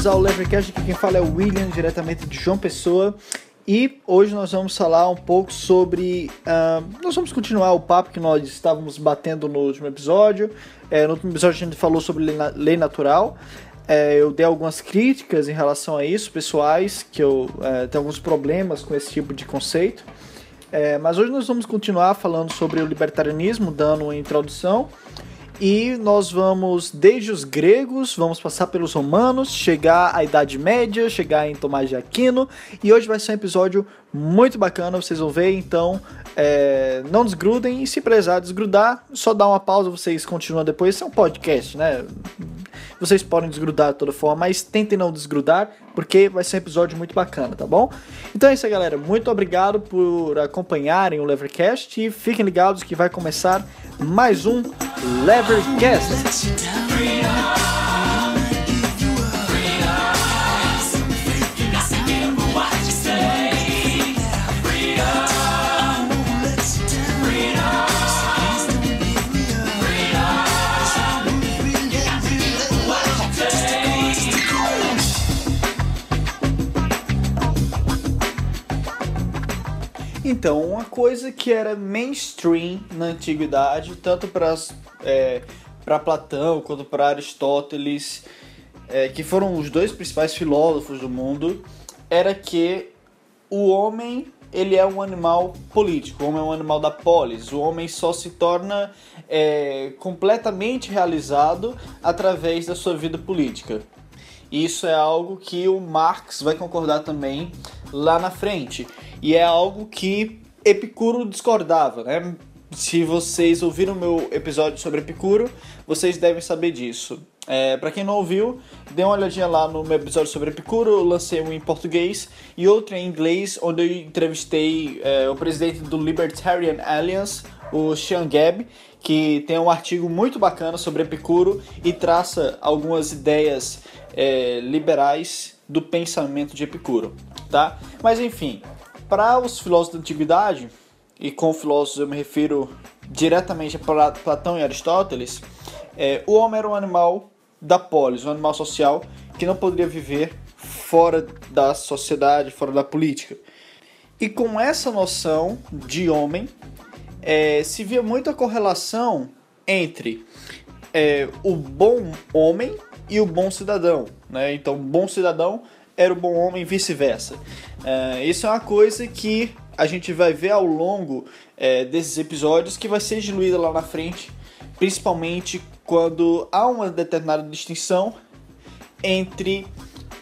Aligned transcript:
Bem-vindos 0.00 0.16
ao 0.16 0.22
Levercast, 0.22 0.72
aqui 0.74 0.82
quem 0.86 0.94
fala 0.94 1.18
é 1.18 1.20
o 1.20 1.34
William, 1.34 1.68
diretamente 1.68 2.24
de 2.26 2.34
João 2.38 2.56
Pessoa. 2.56 3.14
E 3.68 4.00
hoje 4.06 4.34
nós 4.34 4.50
vamos 4.50 4.74
falar 4.74 5.10
um 5.10 5.14
pouco 5.14 5.52
sobre. 5.52 6.30
Uh, 6.40 7.02
nós 7.02 7.14
vamos 7.14 7.34
continuar 7.34 7.74
o 7.74 7.80
papo 7.80 8.08
que 8.08 8.18
nós 8.18 8.48
estávamos 8.48 8.96
batendo 8.96 9.46
no 9.46 9.58
último 9.58 9.88
episódio. 9.88 10.52
É, 10.90 11.06
no 11.06 11.12
último 11.12 11.30
episódio 11.30 11.54
a 11.54 11.66
gente 11.66 11.76
falou 11.76 12.00
sobre 12.00 12.24
lei, 12.24 12.36
lei 12.56 12.76
natural. 12.78 13.36
É, 13.86 14.18
eu 14.18 14.32
dei 14.32 14.46
algumas 14.46 14.80
críticas 14.80 15.50
em 15.50 15.52
relação 15.52 15.98
a 15.98 16.04
isso, 16.04 16.32
pessoais, 16.32 17.04
que 17.12 17.22
eu 17.22 17.50
é, 17.60 17.86
tenho 17.86 18.00
alguns 18.00 18.18
problemas 18.18 18.80
com 18.80 18.94
esse 18.94 19.10
tipo 19.10 19.34
de 19.34 19.44
conceito. 19.44 20.02
É, 20.72 20.96
mas 20.96 21.18
hoje 21.18 21.30
nós 21.30 21.46
vamos 21.46 21.66
continuar 21.66 22.14
falando 22.14 22.54
sobre 22.54 22.80
o 22.80 22.86
libertarianismo, 22.86 23.70
dando 23.70 24.04
uma 24.04 24.16
introdução. 24.16 24.88
E 25.60 25.98
nós 25.98 26.32
vamos 26.32 26.90
desde 26.90 27.30
os 27.30 27.44
gregos, 27.44 28.16
vamos 28.16 28.40
passar 28.40 28.68
pelos 28.68 28.94
romanos, 28.94 29.52
chegar 29.52 30.16
à 30.16 30.24
Idade 30.24 30.58
Média, 30.58 31.10
chegar 31.10 31.46
em 31.50 31.54
Tomás 31.54 31.86
de 31.86 31.96
Aquino. 31.96 32.48
E 32.82 32.90
hoje 32.90 33.06
vai 33.06 33.20
ser 33.20 33.32
um 33.32 33.34
episódio 33.34 33.86
muito 34.10 34.56
bacana, 34.58 35.00
vocês 35.00 35.20
vão 35.20 35.28
ver. 35.28 35.50
Então, 35.50 36.00
é, 36.34 37.02
não 37.10 37.26
desgrudem 37.26 37.82
e 37.82 37.86
se 37.86 38.00
precisar 38.00 38.40
desgrudar, 38.40 39.04
só 39.12 39.34
dá 39.34 39.46
uma 39.46 39.60
pausa, 39.60 39.90
vocês 39.90 40.24
continuam 40.24 40.64
depois. 40.64 40.94
Isso 40.94 41.04
é 41.04 41.06
um 41.06 41.10
podcast, 41.10 41.76
né? 41.76 42.06
Vocês 43.00 43.22
podem 43.22 43.48
desgrudar 43.48 43.92
de 43.92 43.98
toda 43.98 44.12
forma, 44.12 44.40
mas 44.40 44.62
tentem 44.62 44.98
não 44.98 45.10
desgrudar, 45.10 45.70
porque 45.94 46.28
vai 46.28 46.44
ser 46.44 46.56
um 46.56 46.58
episódio 46.58 46.98
muito 46.98 47.14
bacana, 47.14 47.56
tá 47.56 47.66
bom? 47.66 47.90
Então 48.34 48.50
é 48.50 48.54
isso 48.54 48.66
aí, 48.66 48.72
galera. 48.72 48.98
Muito 48.98 49.30
obrigado 49.30 49.80
por 49.80 50.38
acompanharem 50.38 51.18
o 51.18 51.24
Levercast 51.24 52.00
e 52.04 52.10
fiquem 52.10 52.44
ligados 52.44 52.82
que 52.82 52.94
vai 52.94 53.08
começar 53.08 53.66
mais 53.98 54.44
um 54.44 54.62
Levercast. 55.24 56.50
Então, 80.30 80.62
uma 80.62 80.84
coisa 80.84 81.32
que 81.32 81.52
era 81.52 81.74
mainstream 81.74 82.78
na 82.92 83.06
antiguidade, 83.06 83.96
tanto 83.96 84.28
para 84.28 84.54
é, 85.02 85.42
Platão 86.04 86.60
quanto 86.60 86.84
para 86.84 87.08
Aristóteles, 87.08 88.22
é, 88.88 89.08
que 89.08 89.24
foram 89.24 89.56
os 89.56 89.70
dois 89.70 89.90
principais 89.90 90.32
filósofos 90.32 91.00
do 91.00 91.08
mundo, 91.08 91.64
era 92.08 92.32
que 92.32 92.90
o 93.50 93.70
homem 93.70 94.32
ele 94.52 94.76
é 94.76 94.86
um 94.86 95.02
animal 95.02 95.52
político, 95.72 96.22
o 96.22 96.28
homem 96.28 96.40
é 96.40 96.44
um 96.44 96.52
animal 96.52 96.78
da 96.78 96.92
polis, 96.92 97.50
o 97.50 97.58
homem 97.58 97.88
só 97.88 98.12
se 98.12 98.30
torna 98.30 98.92
é, 99.28 99.94
completamente 99.98 100.92
realizado 100.92 101.76
através 102.00 102.66
da 102.66 102.76
sua 102.76 102.96
vida 102.96 103.18
política. 103.18 103.82
Isso 104.50 104.86
é 104.86 104.94
algo 104.94 105.36
que 105.36 105.68
o 105.68 105.80
Marx 105.80 106.42
vai 106.42 106.54
concordar 106.54 107.00
também 107.00 107.52
lá 107.92 108.18
na 108.18 108.30
frente. 108.30 108.86
E 109.22 109.34
é 109.34 109.42
algo 109.42 109.86
que 109.86 110.40
Epicuro 110.64 111.28
discordava, 111.28 112.02
né? 112.02 112.34
Se 112.72 113.02
vocês 113.04 113.62
ouviram 113.62 113.94
meu 113.94 114.28
episódio 114.30 114.78
sobre 114.78 115.00
Epicuro, 115.00 115.50
vocês 115.86 116.16
devem 116.16 116.40
saber 116.40 116.70
disso. 116.70 117.20
É, 117.46 117.76
para 117.76 117.90
quem 117.90 118.04
não 118.04 118.14
ouviu, 118.14 118.60
dê 118.92 119.02
uma 119.02 119.14
olhadinha 119.14 119.46
lá 119.46 119.66
no 119.66 119.82
meu 119.82 119.96
episódio 119.96 120.30
sobre 120.30 120.50
Epicuro. 120.50 120.90
Eu 120.90 121.04
lancei 121.04 121.40
um 121.40 121.52
em 121.52 121.58
português 121.58 122.28
e 122.56 122.68
outro 122.68 122.94
em 122.94 123.06
inglês, 123.06 123.58
onde 123.60 123.82
eu 123.82 123.92
entrevistei 124.06 125.00
é, 125.02 125.28
o 125.28 125.34
presidente 125.34 125.80
do 125.80 125.96
Libertarian 125.96 126.80
Alliance, 126.84 127.42
o 127.72 127.96
Sean 127.96 128.28
Gabb, 128.28 128.66
que 129.00 129.44
tem 129.46 129.58
um 129.58 129.70
artigo 129.70 130.08
muito 130.08 130.38
bacana 130.38 130.76
sobre 130.76 131.02
Epicuro 131.02 131.62
e 131.84 131.92
traça 131.92 132.58
algumas 132.60 133.12
ideias 133.12 133.82
é, 134.14 134.60
liberais 134.60 135.58
do 135.68 135.80
pensamento 135.80 136.54
de 136.54 136.64
Epicuro, 136.64 137.14
tá? 137.50 137.78
Mas 138.02 138.20
enfim, 138.20 138.62
para 139.08 139.38
os 139.38 139.58
filósofos 139.58 139.94
da 139.94 140.00
antiguidade, 140.00 140.68
e 141.18 141.30
com 141.30 141.52
filósofos 141.52 142.00
eu 142.00 142.06
me 142.06 142.16
refiro 142.16 142.70
diretamente 143.08 143.76
a 143.76 144.10
Platão 144.12 144.58
e 144.58 144.62
Aristóteles, 144.62 145.42
é, 145.96 146.22
o 146.26 146.32
homem 146.34 146.58
era 146.58 146.68
um 146.68 146.74
animal 146.74 147.30
da 147.60 147.78
polis, 147.78 148.24
um 148.24 148.30
animal 148.30 148.54
social 148.54 149.02
que 149.38 149.46
não 149.46 149.54
poderia 149.54 149.86
viver 149.86 150.32
fora 150.56 151.26
da 151.50 151.74
sociedade, 151.74 152.50
fora 152.50 152.72
da 152.72 152.84
política. 152.84 153.36
E 154.20 154.28
com 154.28 154.60
essa 154.60 154.90
noção 154.90 155.58
de 155.72 156.10
homem, 156.10 156.48
é, 157.22 157.62
se 157.62 157.84
via 157.84 158.02
muita 158.02 158.32
correlação 158.32 159.30
entre 159.66 160.24
é, 160.92 161.28
o 161.42 161.54
bom 161.54 162.12
homem 162.32 162.74
e 163.08 163.20
o 163.20 163.26
bom 163.26 163.50
cidadão. 163.50 164.06
Né? 164.28 164.54
Então, 164.54 164.76
bom 164.76 165.06
cidadão 165.06 165.62
era 165.96 166.12
o 166.12 166.16
bom 166.16 166.34
homem 166.34 166.64
vice-versa. 166.64 167.36
É, 167.84 168.24
isso 168.24 168.46
é 168.46 168.50
uma 168.50 168.60
coisa 168.60 169.06
que 169.06 169.54
a 169.76 169.86
gente 169.86 170.12
vai 170.12 170.32
ver 170.32 170.50
ao 170.50 170.64
longo 170.64 171.24
é, 171.56 171.84
desses 171.84 172.18
episódios 172.18 172.76
que 172.76 172.88
vai 172.88 173.00
ser 173.00 173.20
diluída 173.20 173.58
lá 173.58 173.72
na 173.72 173.82
frente, 173.82 174.30
principalmente 174.78 175.60
quando 175.84 176.48
há 176.52 176.66
uma 176.66 176.90
determinada 176.90 177.42
distinção 177.42 178.14
entre 179.02 179.66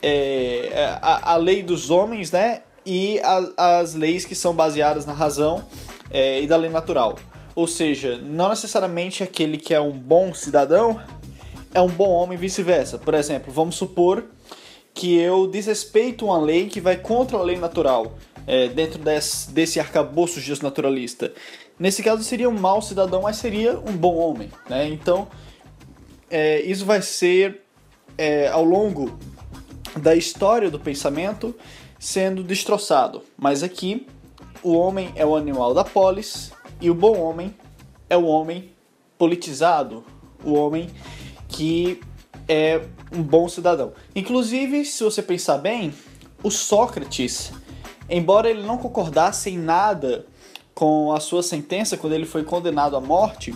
é, 0.02 0.96
a, 1.02 1.32
a, 1.32 1.36
lei 1.36 1.62
dos 1.62 1.90
homens 1.90 2.30
né, 2.30 2.62
e 2.88 3.20
a, 3.20 3.80
as 3.80 3.94
leis 3.94 4.24
que 4.24 4.34
são 4.34 4.54
baseadas 4.54 5.04
na 5.04 5.12
razão 5.12 5.62
é, 6.10 6.40
e 6.40 6.46
da 6.46 6.56
lei 6.56 6.70
natural. 6.70 7.18
Ou 7.54 7.66
seja, 7.66 8.16
não 8.16 8.48
necessariamente 8.48 9.22
aquele 9.22 9.58
que 9.58 9.74
é 9.74 9.80
um 9.80 9.92
bom 9.92 10.32
cidadão 10.32 10.98
é 11.74 11.82
um 11.82 11.88
bom 11.88 12.08
homem 12.08 12.38
e 12.38 12.40
vice-versa. 12.40 12.96
Por 12.96 13.12
exemplo, 13.12 13.52
vamos 13.52 13.76
supor 13.76 14.24
que 14.94 15.18
eu 15.18 15.46
desrespeito 15.46 16.24
uma 16.24 16.40
lei 16.40 16.66
que 16.66 16.80
vai 16.80 16.96
contra 16.96 17.36
a 17.36 17.42
lei 17.42 17.58
natural, 17.58 18.16
é, 18.46 18.68
dentro 18.68 18.98
desse, 18.98 19.50
desse 19.50 19.78
arcabouço 19.78 20.40
naturalista. 20.62 21.30
Nesse 21.78 22.02
caso 22.02 22.24
seria 22.24 22.48
um 22.48 22.58
mau 22.58 22.80
cidadão, 22.80 23.20
mas 23.20 23.36
seria 23.36 23.78
um 23.78 23.94
bom 23.94 24.16
homem. 24.16 24.50
Né? 24.68 24.88
Então, 24.88 25.28
é, 26.30 26.62
isso 26.62 26.86
vai 26.86 27.02
ser 27.02 27.60
é, 28.16 28.48
ao 28.48 28.64
longo 28.64 29.18
da 29.94 30.16
história 30.16 30.70
do 30.70 30.80
pensamento 30.80 31.54
sendo 31.98 32.42
destroçado. 32.42 33.22
Mas 33.36 33.62
aqui, 33.62 34.06
o 34.62 34.72
homem 34.72 35.12
é 35.16 35.24
o 35.24 35.36
animal 35.36 35.74
da 35.74 35.84
polis 35.84 36.52
e 36.80 36.90
o 36.90 36.94
bom 36.94 37.18
homem 37.18 37.54
é 38.08 38.16
o 38.16 38.24
homem 38.24 38.70
politizado, 39.16 40.04
o 40.44 40.54
homem 40.54 40.90
que 41.48 42.00
é 42.48 42.82
um 43.12 43.22
bom 43.22 43.48
cidadão. 43.48 43.92
Inclusive, 44.14 44.84
se 44.84 45.02
você 45.02 45.22
pensar 45.22 45.58
bem, 45.58 45.92
o 46.42 46.50
Sócrates, 46.50 47.52
embora 48.08 48.48
ele 48.48 48.62
não 48.62 48.78
concordasse 48.78 49.50
em 49.50 49.58
nada 49.58 50.26
com 50.74 51.12
a 51.12 51.18
sua 51.18 51.42
sentença 51.42 51.96
quando 51.96 52.12
ele 52.12 52.24
foi 52.24 52.44
condenado 52.44 52.96
à 52.96 53.00
morte, 53.00 53.54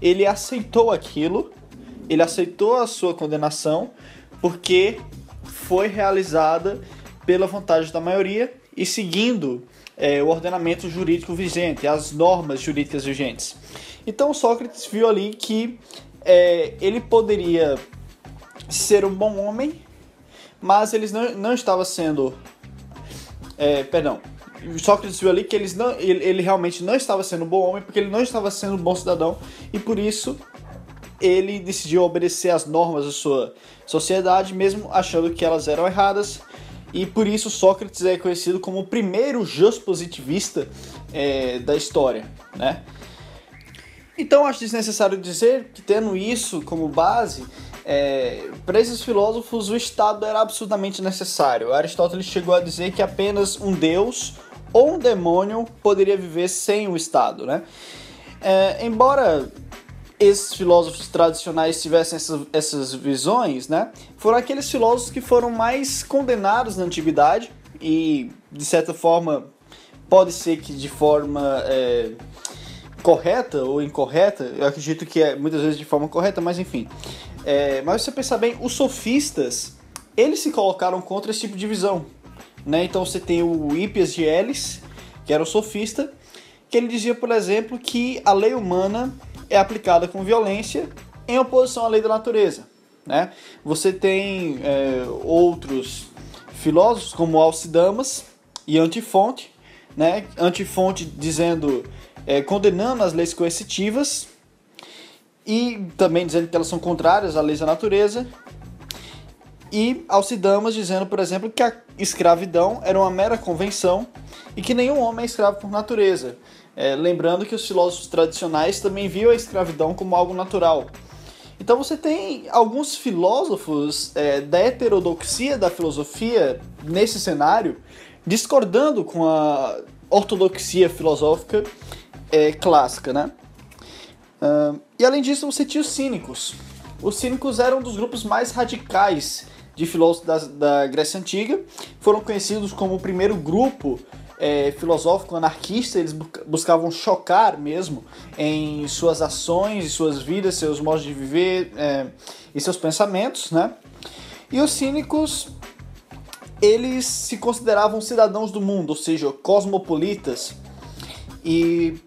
ele 0.00 0.26
aceitou 0.26 0.90
aquilo, 0.90 1.52
ele 2.08 2.22
aceitou 2.22 2.76
a 2.76 2.86
sua 2.86 3.14
condenação 3.14 3.90
porque 4.40 4.98
foi 5.44 5.86
realizada 5.86 6.80
pela 7.26 7.46
vontade 7.46 7.92
da 7.92 8.00
maioria 8.00 8.52
e 8.76 8.84
seguindo 8.86 9.62
é, 9.96 10.22
o 10.22 10.28
ordenamento 10.28 10.88
jurídico 10.88 11.34
vigente, 11.34 11.86
as 11.86 12.12
normas 12.12 12.60
jurídicas 12.60 13.04
vigentes. 13.04 13.56
Então 14.06 14.32
Sócrates 14.32 14.86
viu 14.86 15.08
ali 15.08 15.30
que 15.30 15.78
é, 16.24 16.74
ele 16.80 17.00
poderia 17.00 17.78
ser 18.68 19.04
um 19.04 19.14
bom 19.14 19.36
homem, 19.38 19.80
mas 20.60 20.92
eles 20.92 21.12
não, 21.12 21.32
não 21.34 21.52
estava 21.52 21.84
sendo. 21.84 22.34
É, 23.58 23.84
perdão. 23.84 24.20
Sócrates 24.78 25.18
viu 25.18 25.28
ali 25.28 25.44
que 25.44 25.56
eles 25.56 25.74
não, 25.74 25.90
ele, 25.92 26.24
ele 26.24 26.42
realmente 26.42 26.84
não 26.84 26.94
estava 26.94 27.22
sendo 27.24 27.44
um 27.44 27.48
bom 27.48 27.60
homem 27.68 27.82
porque 27.82 27.98
ele 27.98 28.10
não 28.10 28.22
estava 28.22 28.50
sendo 28.50 28.74
um 28.74 28.78
bom 28.78 28.94
cidadão 28.94 29.36
e 29.72 29.78
por 29.78 29.98
isso 29.98 30.38
ele 31.20 31.58
decidiu 31.58 32.02
obedecer 32.02 32.50
às 32.50 32.66
normas 32.66 33.04
da 33.04 33.12
sua 33.12 33.54
sociedade, 33.86 34.54
mesmo 34.54 34.88
achando 34.92 35.30
que 35.30 35.44
elas 35.44 35.68
eram 35.68 35.86
erradas. 35.86 36.40
E 36.92 37.06
por 37.06 37.26
isso 37.26 37.48
Sócrates 37.48 38.04
é 38.04 38.18
conhecido 38.18 38.60
como 38.60 38.80
o 38.80 38.86
primeiro 38.86 39.44
positivista 39.84 40.68
é, 41.12 41.58
da 41.58 41.74
história, 41.74 42.24
né? 42.54 42.82
Então 44.16 44.46
acho 44.46 44.60
desnecessário 44.60 45.16
dizer 45.16 45.70
que 45.72 45.80
tendo 45.80 46.16
isso 46.16 46.60
como 46.62 46.86
base, 46.86 47.44
é, 47.84 48.50
para 48.64 48.78
esses 48.78 49.02
filósofos, 49.02 49.70
o 49.70 49.76
Estado 49.76 50.24
era 50.26 50.40
absolutamente 50.40 51.02
necessário. 51.02 51.72
Aristóteles 51.72 52.26
chegou 52.26 52.54
a 52.54 52.60
dizer 52.60 52.92
que 52.92 53.02
apenas 53.02 53.60
um 53.60 53.72
deus 53.72 54.34
ou 54.72 54.94
um 54.94 54.98
demônio 54.98 55.66
poderia 55.82 56.16
viver 56.16 56.48
sem 56.48 56.88
o 56.88 56.96
Estado, 56.96 57.46
né? 57.46 57.62
É, 58.40 58.84
embora 58.84 59.48
esses 60.22 60.54
filósofos 60.54 61.08
tradicionais 61.08 61.82
tivessem 61.82 62.16
essas, 62.16 62.40
essas 62.52 62.94
visões, 62.94 63.68
né, 63.68 63.90
foram 64.16 64.38
aqueles 64.38 64.70
filósofos 64.70 65.10
que 65.10 65.20
foram 65.20 65.50
mais 65.50 66.02
condenados 66.02 66.76
na 66.76 66.84
antiguidade 66.84 67.50
e, 67.80 68.30
de 68.50 68.64
certa 68.64 68.94
forma, 68.94 69.46
pode 70.08 70.32
ser 70.32 70.58
que 70.58 70.72
de 70.72 70.88
forma 70.88 71.62
é, 71.66 72.12
correta 73.02 73.64
ou 73.64 73.82
incorreta, 73.82 74.44
eu 74.56 74.66
acredito 74.66 75.04
que 75.04 75.22
é 75.22 75.34
muitas 75.34 75.60
vezes 75.60 75.78
de 75.78 75.84
forma 75.84 76.08
correta, 76.08 76.40
mas 76.40 76.58
enfim. 76.58 76.88
É, 77.44 77.82
mas 77.82 78.02
se 78.02 78.06
você 78.06 78.12
pensar 78.12 78.38
bem, 78.38 78.56
os 78.60 78.72
sofistas, 78.74 79.76
eles 80.16 80.40
se 80.40 80.50
colocaram 80.52 81.00
contra 81.00 81.30
esse 81.30 81.40
tipo 81.40 81.56
de 81.56 81.66
visão. 81.66 82.06
Né? 82.64 82.84
Então 82.84 83.04
você 83.04 83.18
tem 83.18 83.42
o 83.42 83.76
Hippias 83.76 84.14
de 84.14 84.22
Elis, 84.22 84.80
que 85.24 85.32
era 85.32 85.42
o 85.42 85.46
sofista, 85.46 86.12
que 86.68 86.76
ele 86.76 86.88
dizia, 86.88 87.14
por 87.14 87.30
exemplo, 87.30 87.78
que 87.78 88.22
a 88.24 88.32
lei 88.32 88.54
humana 88.54 89.12
é 89.52 89.58
aplicada 89.58 90.08
com 90.08 90.24
violência 90.24 90.88
em 91.28 91.38
oposição 91.38 91.84
à 91.84 91.88
lei 91.88 92.00
da 92.00 92.08
natureza. 92.08 92.66
Né? 93.06 93.32
Você 93.64 93.92
tem 93.92 94.58
é, 94.62 95.04
outros 95.22 96.06
filósofos 96.54 97.12
como 97.12 97.38
Alcidamas 97.38 98.24
e 98.66 98.78
Antifonte, 98.78 99.52
né? 99.96 100.24
Antifonte 100.38 101.04
dizendo, 101.04 101.84
é, 102.26 102.40
condenando 102.40 103.02
as 103.02 103.12
leis 103.12 103.34
coercitivas 103.34 104.28
e 105.44 105.86
também 105.96 106.24
dizendo 106.24 106.48
que 106.48 106.54
elas 106.54 106.68
são 106.68 106.78
contrárias 106.78 107.36
às 107.36 107.44
leis 107.44 107.58
da 107.58 107.66
natureza. 107.66 108.26
E 109.72 110.04
Alcidamas 110.08 110.74
dizendo, 110.74 111.06
por 111.06 111.18
exemplo, 111.18 111.50
que 111.50 111.62
a 111.62 111.72
escravidão 111.98 112.80
era 112.84 112.98
uma 112.98 113.10
mera 113.10 113.36
convenção 113.36 114.06
e 114.56 114.62
que 114.62 114.74
nenhum 114.74 115.00
homem 115.00 115.22
é 115.22 115.26
escravo 115.26 115.58
por 115.58 115.70
natureza. 115.70 116.36
É, 116.74 116.94
lembrando 116.94 117.44
que 117.44 117.54
os 117.54 117.66
filósofos 117.66 118.06
tradicionais 118.06 118.80
também 118.80 119.08
viam 119.08 119.30
a 119.30 119.34
escravidão 119.34 119.94
como 119.94 120.16
algo 120.16 120.32
natural. 120.32 120.86
Então 121.60 121.76
você 121.76 121.96
tem 121.96 122.46
alguns 122.50 122.96
filósofos 122.96 124.10
é, 124.16 124.40
da 124.40 124.58
heterodoxia 124.58 125.56
da 125.56 125.70
filosofia 125.70 126.60
nesse 126.82 127.20
cenário 127.20 127.76
discordando 128.26 129.04
com 129.04 129.24
a 129.24 129.80
ortodoxia 130.08 130.88
filosófica 130.88 131.62
é, 132.30 132.52
clássica, 132.52 133.12
né? 133.12 133.30
Uh, 134.40 134.80
e 134.98 135.04
além 135.04 135.22
disso 135.22 135.46
você 135.46 135.64
tinha 135.64 135.80
os 135.80 135.88
cínicos. 135.88 136.54
Os 137.00 137.16
cínicos 137.16 137.60
eram 137.60 137.78
um 137.78 137.82
dos 137.82 137.96
grupos 137.96 138.24
mais 138.24 138.50
radicais 138.50 139.46
de 139.74 139.86
filósofos 139.86 140.26
da, 140.26 140.38
da 140.38 140.86
Grécia 140.86 141.20
Antiga. 141.20 141.60
Foram 142.00 142.20
conhecidos 142.20 142.72
como 142.72 142.94
o 142.94 143.00
primeiro 143.00 143.36
grupo 143.36 144.00
é, 144.42 144.72
filosófico 144.72 145.36
anarquista, 145.36 146.00
eles 146.00 146.12
buscavam 146.12 146.90
chocar 146.90 147.56
mesmo 147.56 148.04
em 148.36 148.88
suas 148.88 149.22
ações, 149.22 149.92
suas 149.92 150.20
vidas, 150.20 150.56
seus 150.56 150.80
modos 150.80 151.04
de 151.04 151.14
viver 151.14 151.72
é, 151.76 152.06
e 152.52 152.60
seus 152.60 152.76
pensamentos, 152.76 153.52
né? 153.52 153.72
E 154.50 154.60
os 154.60 154.72
cínicos, 154.72 155.46
eles 156.60 157.06
se 157.06 157.36
consideravam 157.38 158.00
cidadãos 158.00 158.50
do 158.50 158.60
mundo, 158.60 158.90
ou 158.90 158.96
seja, 158.96 159.30
cosmopolitas. 159.30 160.54
E 161.44 162.00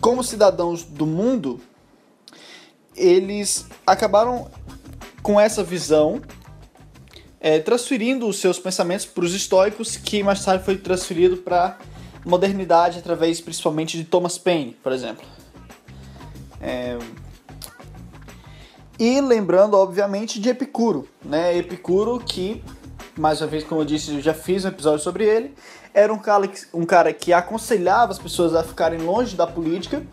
como 0.00 0.22
cidadãos 0.22 0.84
do 0.84 1.04
mundo, 1.04 1.60
eles 2.94 3.66
acabaram 3.84 4.48
com 5.20 5.40
essa 5.40 5.64
visão 5.64 6.22
é, 7.44 7.58
transferindo 7.58 8.28
os 8.28 8.38
seus 8.38 8.60
pensamentos 8.60 9.04
para 9.04 9.24
os 9.24 9.34
estoicos, 9.34 9.96
que 9.96 10.22
mais 10.22 10.44
tarde 10.44 10.64
foi 10.64 10.76
transferido 10.76 11.38
para 11.38 11.76
modernidade 12.24 13.00
através 13.00 13.40
principalmente 13.40 13.98
de 13.98 14.04
Thomas 14.04 14.38
Paine, 14.38 14.76
por 14.80 14.92
exemplo. 14.92 15.26
É... 16.60 16.96
E 18.96 19.20
lembrando, 19.20 19.76
obviamente, 19.76 20.40
de 20.40 20.50
Epicuro, 20.50 21.08
né? 21.24 21.58
Epicuro 21.58 22.20
que, 22.20 22.62
mais 23.18 23.40
uma 23.40 23.48
vez, 23.48 23.64
como 23.64 23.80
eu 23.80 23.84
disse, 23.84 24.14
eu 24.14 24.20
já 24.20 24.32
fiz 24.32 24.64
um 24.64 24.68
episódio 24.68 25.02
sobre 25.02 25.24
ele, 25.24 25.52
era 25.92 26.14
um 26.14 26.18
cara, 26.18 26.48
um 26.72 26.86
cara 26.86 27.12
que 27.12 27.32
aconselhava 27.32 28.12
as 28.12 28.20
pessoas 28.20 28.54
a 28.54 28.62
ficarem 28.62 29.00
longe 29.00 29.34
da 29.34 29.48
política. 29.48 30.06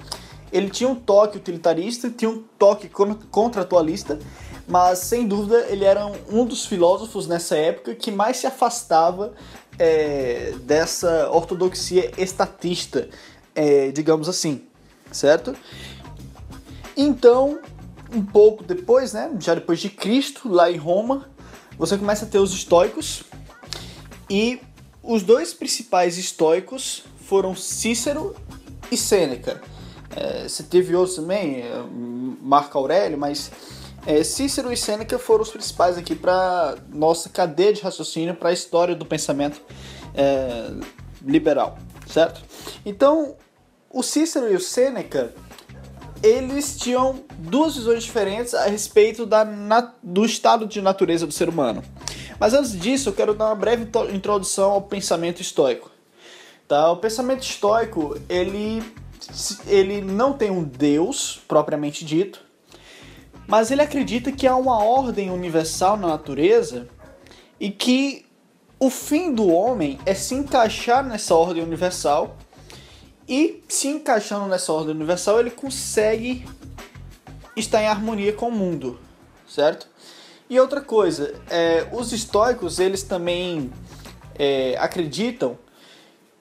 Ele 0.51 0.71
tinha 0.71 0.89
um 0.89 0.95
toque 0.95 1.37
utilitarista, 1.37 2.09
tinha 2.09 2.31
um 2.31 2.43
toque 2.57 2.89
contratualista 3.29 4.17
mas 4.69 4.99
sem 4.99 5.27
dúvida 5.27 5.65
ele 5.67 5.83
era 5.83 6.05
um 6.29 6.45
dos 6.45 6.65
filósofos 6.65 7.27
nessa 7.27 7.57
época 7.57 7.95
que 7.95 8.11
mais 8.11 8.37
se 8.37 8.45
afastava 8.45 9.33
é, 9.79 10.53
dessa 10.61 11.29
ortodoxia 11.31 12.11
estatista, 12.17 13.09
é, 13.55 13.89
digamos 13.91 14.29
assim, 14.29 14.61
certo? 15.11 15.55
Então, 16.95 17.59
um 18.13 18.23
pouco 18.23 18.63
depois, 18.63 19.11
né, 19.11 19.31
já 19.39 19.55
depois 19.55 19.79
de 19.79 19.89
Cristo, 19.89 20.47
lá 20.47 20.71
em 20.71 20.77
Roma, 20.77 21.27
você 21.75 21.97
começa 21.97 22.25
a 22.25 22.27
ter 22.27 22.37
os 22.37 22.53
estoicos 22.53 23.23
e 24.29 24.61
os 25.01 25.23
dois 25.23 25.51
principais 25.51 26.17
estoicos 26.19 27.05
foram 27.25 27.55
Cícero 27.55 28.35
e 28.91 28.97
Sêneca. 28.97 29.61
É, 30.15 30.47
você 30.47 30.61
teve 30.61 30.95
outros 30.95 31.15
também, 31.15 31.61
é, 31.61 31.83
Marco 32.41 32.77
Aurélio, 32.77 33.17
mas 33.17 33.51
é, 34.05 34.23
Cícero 34.23 34.71
e 34.71 34.77
Sêneca 34.77 35.19
foram 35.19 35.43
os 35.43 35.49
principais 35.49 35.97
aqui 35.97 36.15
para 36.15 36.77
nossa 36.91 37.29
cadeia 37.29 37.73
de 37.73 37.81
raciocínio 37.81 38.35
para 38.35 38.49
a 38.49 38.53
história 38.53 38.95
do 38.95 39.05
pensamento 39.05 39.61
é, 40.15 40.71
liberal, 41.21 41.77
certo? 42.07 42.41
Então, 42.85 43.35
o 43.89 44.01
Cícero 44.03 44.51
e 44.51 44.55
o 44.55 44.59
Sêneca 44.59 45.33
eles 46.21 46.77
tinham 46.77 47.23
duas 47.37 47.75
visões 47.75 48.03
diferentes 48.03 48.53
a 48.53 48.65
respeito 48.65 49.25
da, 49.25 49.43
do 50.03 50.25
estado 50.25 50.65
de 50.65 50.81
natureza 50.81 51.25
do 51.25 51.31
ser 51.31 51.47
humano. 51.47 51.83
Mas 52.39 52.53
antes 52.53 52.77
disso, 52.77 53.09
eu 53.09 53.13
quero 53.13 53.33
dar 53.33 53.47
uma 53.47 53.55
breve 53.55 53.87
introdução 54.13 54.71
ao 54.71 54.81
pensamento 54.81 55.41
estoico. 55.41 55.89
Tá? 56.67 56.91
O 56.91 56.97
pensamento 56.97 57.43
estoico 57.43 58.17
ele, 58.29 58.83
ele 59.65 60.01
não 60.01 60.33
tem 60.33 60.51
um 60.51 60.63
Deus 60.63 61.41
propriamente 61.47 62.05
dito, 62.05 62.41
mas 63.49 63.71
ele 63.71 63.81
acredita 63.81 64.31
que 64.31 64.45
há 64.45 64.55
uma 64.55 64.77
ordem 64.77 65.31
universal 65.31 65.97
na 65.97 66.09
natureza 66.09 66.87
e 67.59 67.71
que 67.71 68.23
o 68.79 68.91
fim 68.91 69.33
do 69.33 69.47
homem 69.47 69.99
é 70.05 70.13
se 70.13 70.35
encaixar 70.35 71.03
nessa 71.03 71.33
ordem 71.33 71.63
universal 71.63 72.37
e 73.27 73.63
se 73.67 73.87
encaixando 73.87 74.45
nessa 74.45 74.71
ordem 74.71 74.93
universal 74.93 75.39
ele 75.39 75.49
consegue 75.49 76.45
estar 77.55 77.81
em 77.81 77.87
harmonia 77.87 78.31
com 78.33 78.49
o 78.49 78.51
mundo, 78.51 78.99
certo? 79.47 79.87
E 80.47 80.59
outra 80.59 80.79
coisa, 80.79 81.33
é, 81.49 81.87
os 81.91 82.13
estoicos 82.13 82.77
eles 82.77 83.01
também 83.01 83.71
é, 84.37 84.77
acreditam 84.77 85.57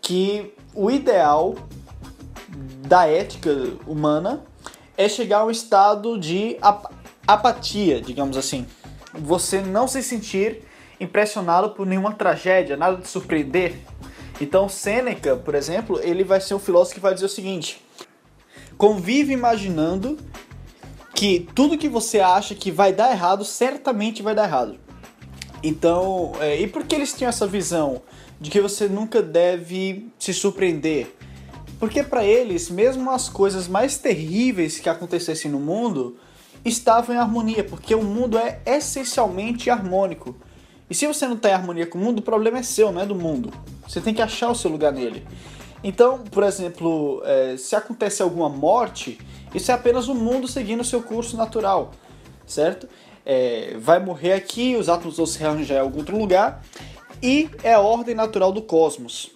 que 0.02 0.52
o 0.74 0.90
ideal 0.90 1.54
da 2.86 3.06
ética 3.06 3.50
humana 3.86 4.44
é 4.98 5.08
chegar 5.08 5.38
a 5.38 5.44
um 5.44 5.50
estado 5.50 6.18
de 6.18 6.58
apatia, 7.28 8.00
digamos 8.00 8.38
assim. 8.38 8.66
Você 9.12 9.60
não 9.60 9.86
se 9.86 10.02
sentir 10.02 10.62
impressionado 10.98 11.70
por 11.70 11.86
nenhuma 11.86 12.14
tragédia, 12.14 12.76
nada 12.76 12.96
de 12.96 13.06
surpreender. 13.06 13.76
Então, 14.40 14.68
Sêneca, 14.68 15.36
por 15.36 15.54
exemplo, 15.54 16.00
ele 16.02 16.24
vai 16.24 16.40
ser 16.40 16.54
um 16.54 16.58
filósofo 16.58 16.94
que 16.94 17.00
vai 17.00 17.12
dizer 17.12 17.26
o 17.26 17.28
seguinte: 17.28 17.84
convive 18.78 19.32
imaginando 19.32 20.16
que 21.14 21.48
tudo 21.54 21.76
que 21.76 21.88
você 21.88 22.20
acha 22.20 22.54
que 22.54 22.70
vai 22.70 22.92
dar 22.92 23.10
errado, 23.10 23.44
certamente 23.44 24.22
vai 24.22 24.34
dar 24.34 24.44
errado. 24.44 24.78
Então, 25.62 26.32
é, 26.40 26.60
e 26.60 26.66
por 26.66 26.84
que 26.84 26.94
eles 26.94 27.12
tinham 27.12 27.28
essa 27.28 27.46
visão 27.46 28.00
de 28.40 28.48
que 28.48 28.60
você 28.60 28.88
nunca 28.88 29.20
deve 29.20 30.08
se 30.18 30.32
surpreender? 30.32 31.14
Porque 31.80 32.02
para 32.02 32.24
eles, 32.24 32.70
mesmo 32.70 33.10
as 33.10 33.28
coisas 33.28 33.68
mais 33.68 33.98
terríveis 33.98 34.78
que 34.78 34.88
acontecessem 34.88 35.50
no 35.50 35.58
mundo, 35.58 36.16
estavam 36.68 37.14
em 37.14 37.18
harmonia, 37.18 37.64
porque 37.64 37.94
o 37.94 38.02
mundo 38.02 38.38
é 38.38 38.60
essencialmente 38.64 39.70
harmônico. 39.70 40.36
E 40.90 40.94
se 40.94 41.06
você 41.06 41.26
não 41.26 41.34
está 41.36 41.50
em 41.50 41.52
harmonia 41.52 41.86
com 41.86 41.98
o 41.98 42.00
mundo, 42.00 42.20
o 42.20 42.22
problema 42.22 42.58
é 42.58 42.62
seu, 42.62 42.90
não 42.92 43.00
é 43.00 43.06
do 43.06 43.14
mundo. 43.14 43.52
Você 43.86 44.00
tem 44.00 44.14
que 44.14 44.22
achar 44.22 44.50
o 44.50 44.54
seu 44.54 44.70
lugar 44.70 44.92
nele. 44.92 45.26
Então, 45.82 46.18
por 46.24 46.42
exemplo, 46.42 47.22
é, 47.24 47.56
se 47.56 47.76
acontece 47.76 48.22
alguma 48.22 48.48
morte, 48.48 49.18
isso 49.54 49.70
é 49.70 49.74
apenas 49.74 50.08
o 50.08 50.14
mundo 50.14 50.48
seguindo 50.48 50.80
o 50.80 50.84
seu 50.84 51.02
curso 51.02 51.36
natural, 51.36 51.92
certo? 52.46 52.88
É, 53.24 53.76
vai 53.78 53.98
morrer 53.98 54.32
aqui, 54.32 54.74
os 54.76 54.88
átomos 54.88 55.18
vão 55.18 55.26
se 55.26 55.38
rearranjar 55.38 55.78
em 55.78 55.80
algum 55.80 55.98
outro 55.98 56.16
lugar, 56.16 56.64
e 57.22 57.50
é 57.62 57.74
a 57.74 57.80
ordem 57.80 58.14
natural 58.14 58.52
do 58.52 58.62
cosmos. 58.62 59.30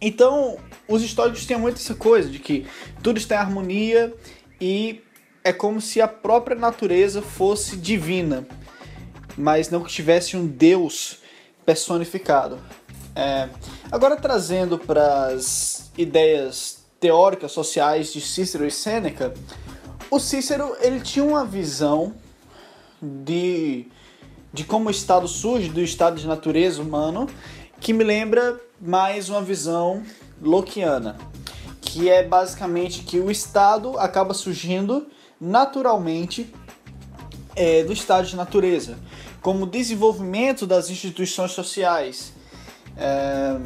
Então, 0.00 0.56
os 0.88 1.02
históricos 1.02 1.44
têm 1.46 1.58
muito 1.58 1.76
essa 1.76 1.94
coisa 1.94 2.28
de 2.30 2.38
que 2.38 2.66
tudo 3.02 3.18
está 3.18 3.34
em 3.34 3.38
harmonia 3.38 4.14
e 4.60 5.02
é 5.42 5.52
como 5.52 5.80
se 5.80 6.00
a 6.00 6.08
própria 6.08 6.56
natureza 6.56 7.22
fosse 7.22 7.76
divina, 7.76 8.46
mas 9.36 9.70
não 9.70 9.82
que 9.82 9.90
tivesse 9.90 10.36
um 10.36 10.46
Deus 10.46 11.18
personificado. 11.64 12.58
É, 13.14 13.48
agora 13.90 14.16
trazendo 14.16 14.78
para 14.78 15.26
as 15.26 15.90
ideias 15.96 16.84
teóricas 16.98 17.52
sociais 17.52 18.12
de 18.12 18.20
Cícero 18.20 18.66
e 18.66 18.70
Sêneca, 18.70 19.34
o 20.10 20.18
Cícero 20.18 20.76
ele 20.80 21.00
tinha 21.00 21.24
uma 21.24 21.44
visão 21.44 22.14
de, 23.00 23.86
de 24.52 24.64
como 24.64 24.88
o 24.88 24.90
Estado 24.90 25.26
surge, 25.26 25.68
do 25.70 25.80
estado 25.80 26.16
de 26.16 26.26
natureza 26.26 26.82
humano, 26.82 27.28
que 27.80 27.92
me 27.92 28.04
lembra 28.04 28.60
mais 28.80 29.30
uma 29.30 29.40
visão 29.40 30.02
lockeana, 30.40 31.16
que 31.80 32.10
é 32.10 32.22
basicamente 32.22 33.02
que 33.02 33.18
o 33.18 33.30
Estado 33.30 33.98
acaba 33.98 34.34
surgindo 34.34 35.06
naturalmente 35.40 36.52
é, 37.56 37.82
do 37.82 37.92
estado 37.92 38.26
de 38.26 38.36
natureza, 38.36 38.98
como 39.40 39.66
desenvolvimento 39.66 40.66
das 40.66 40.90
instituições 40.90 41.52
sociais. 41.52 42.32
É, 42.96 43.56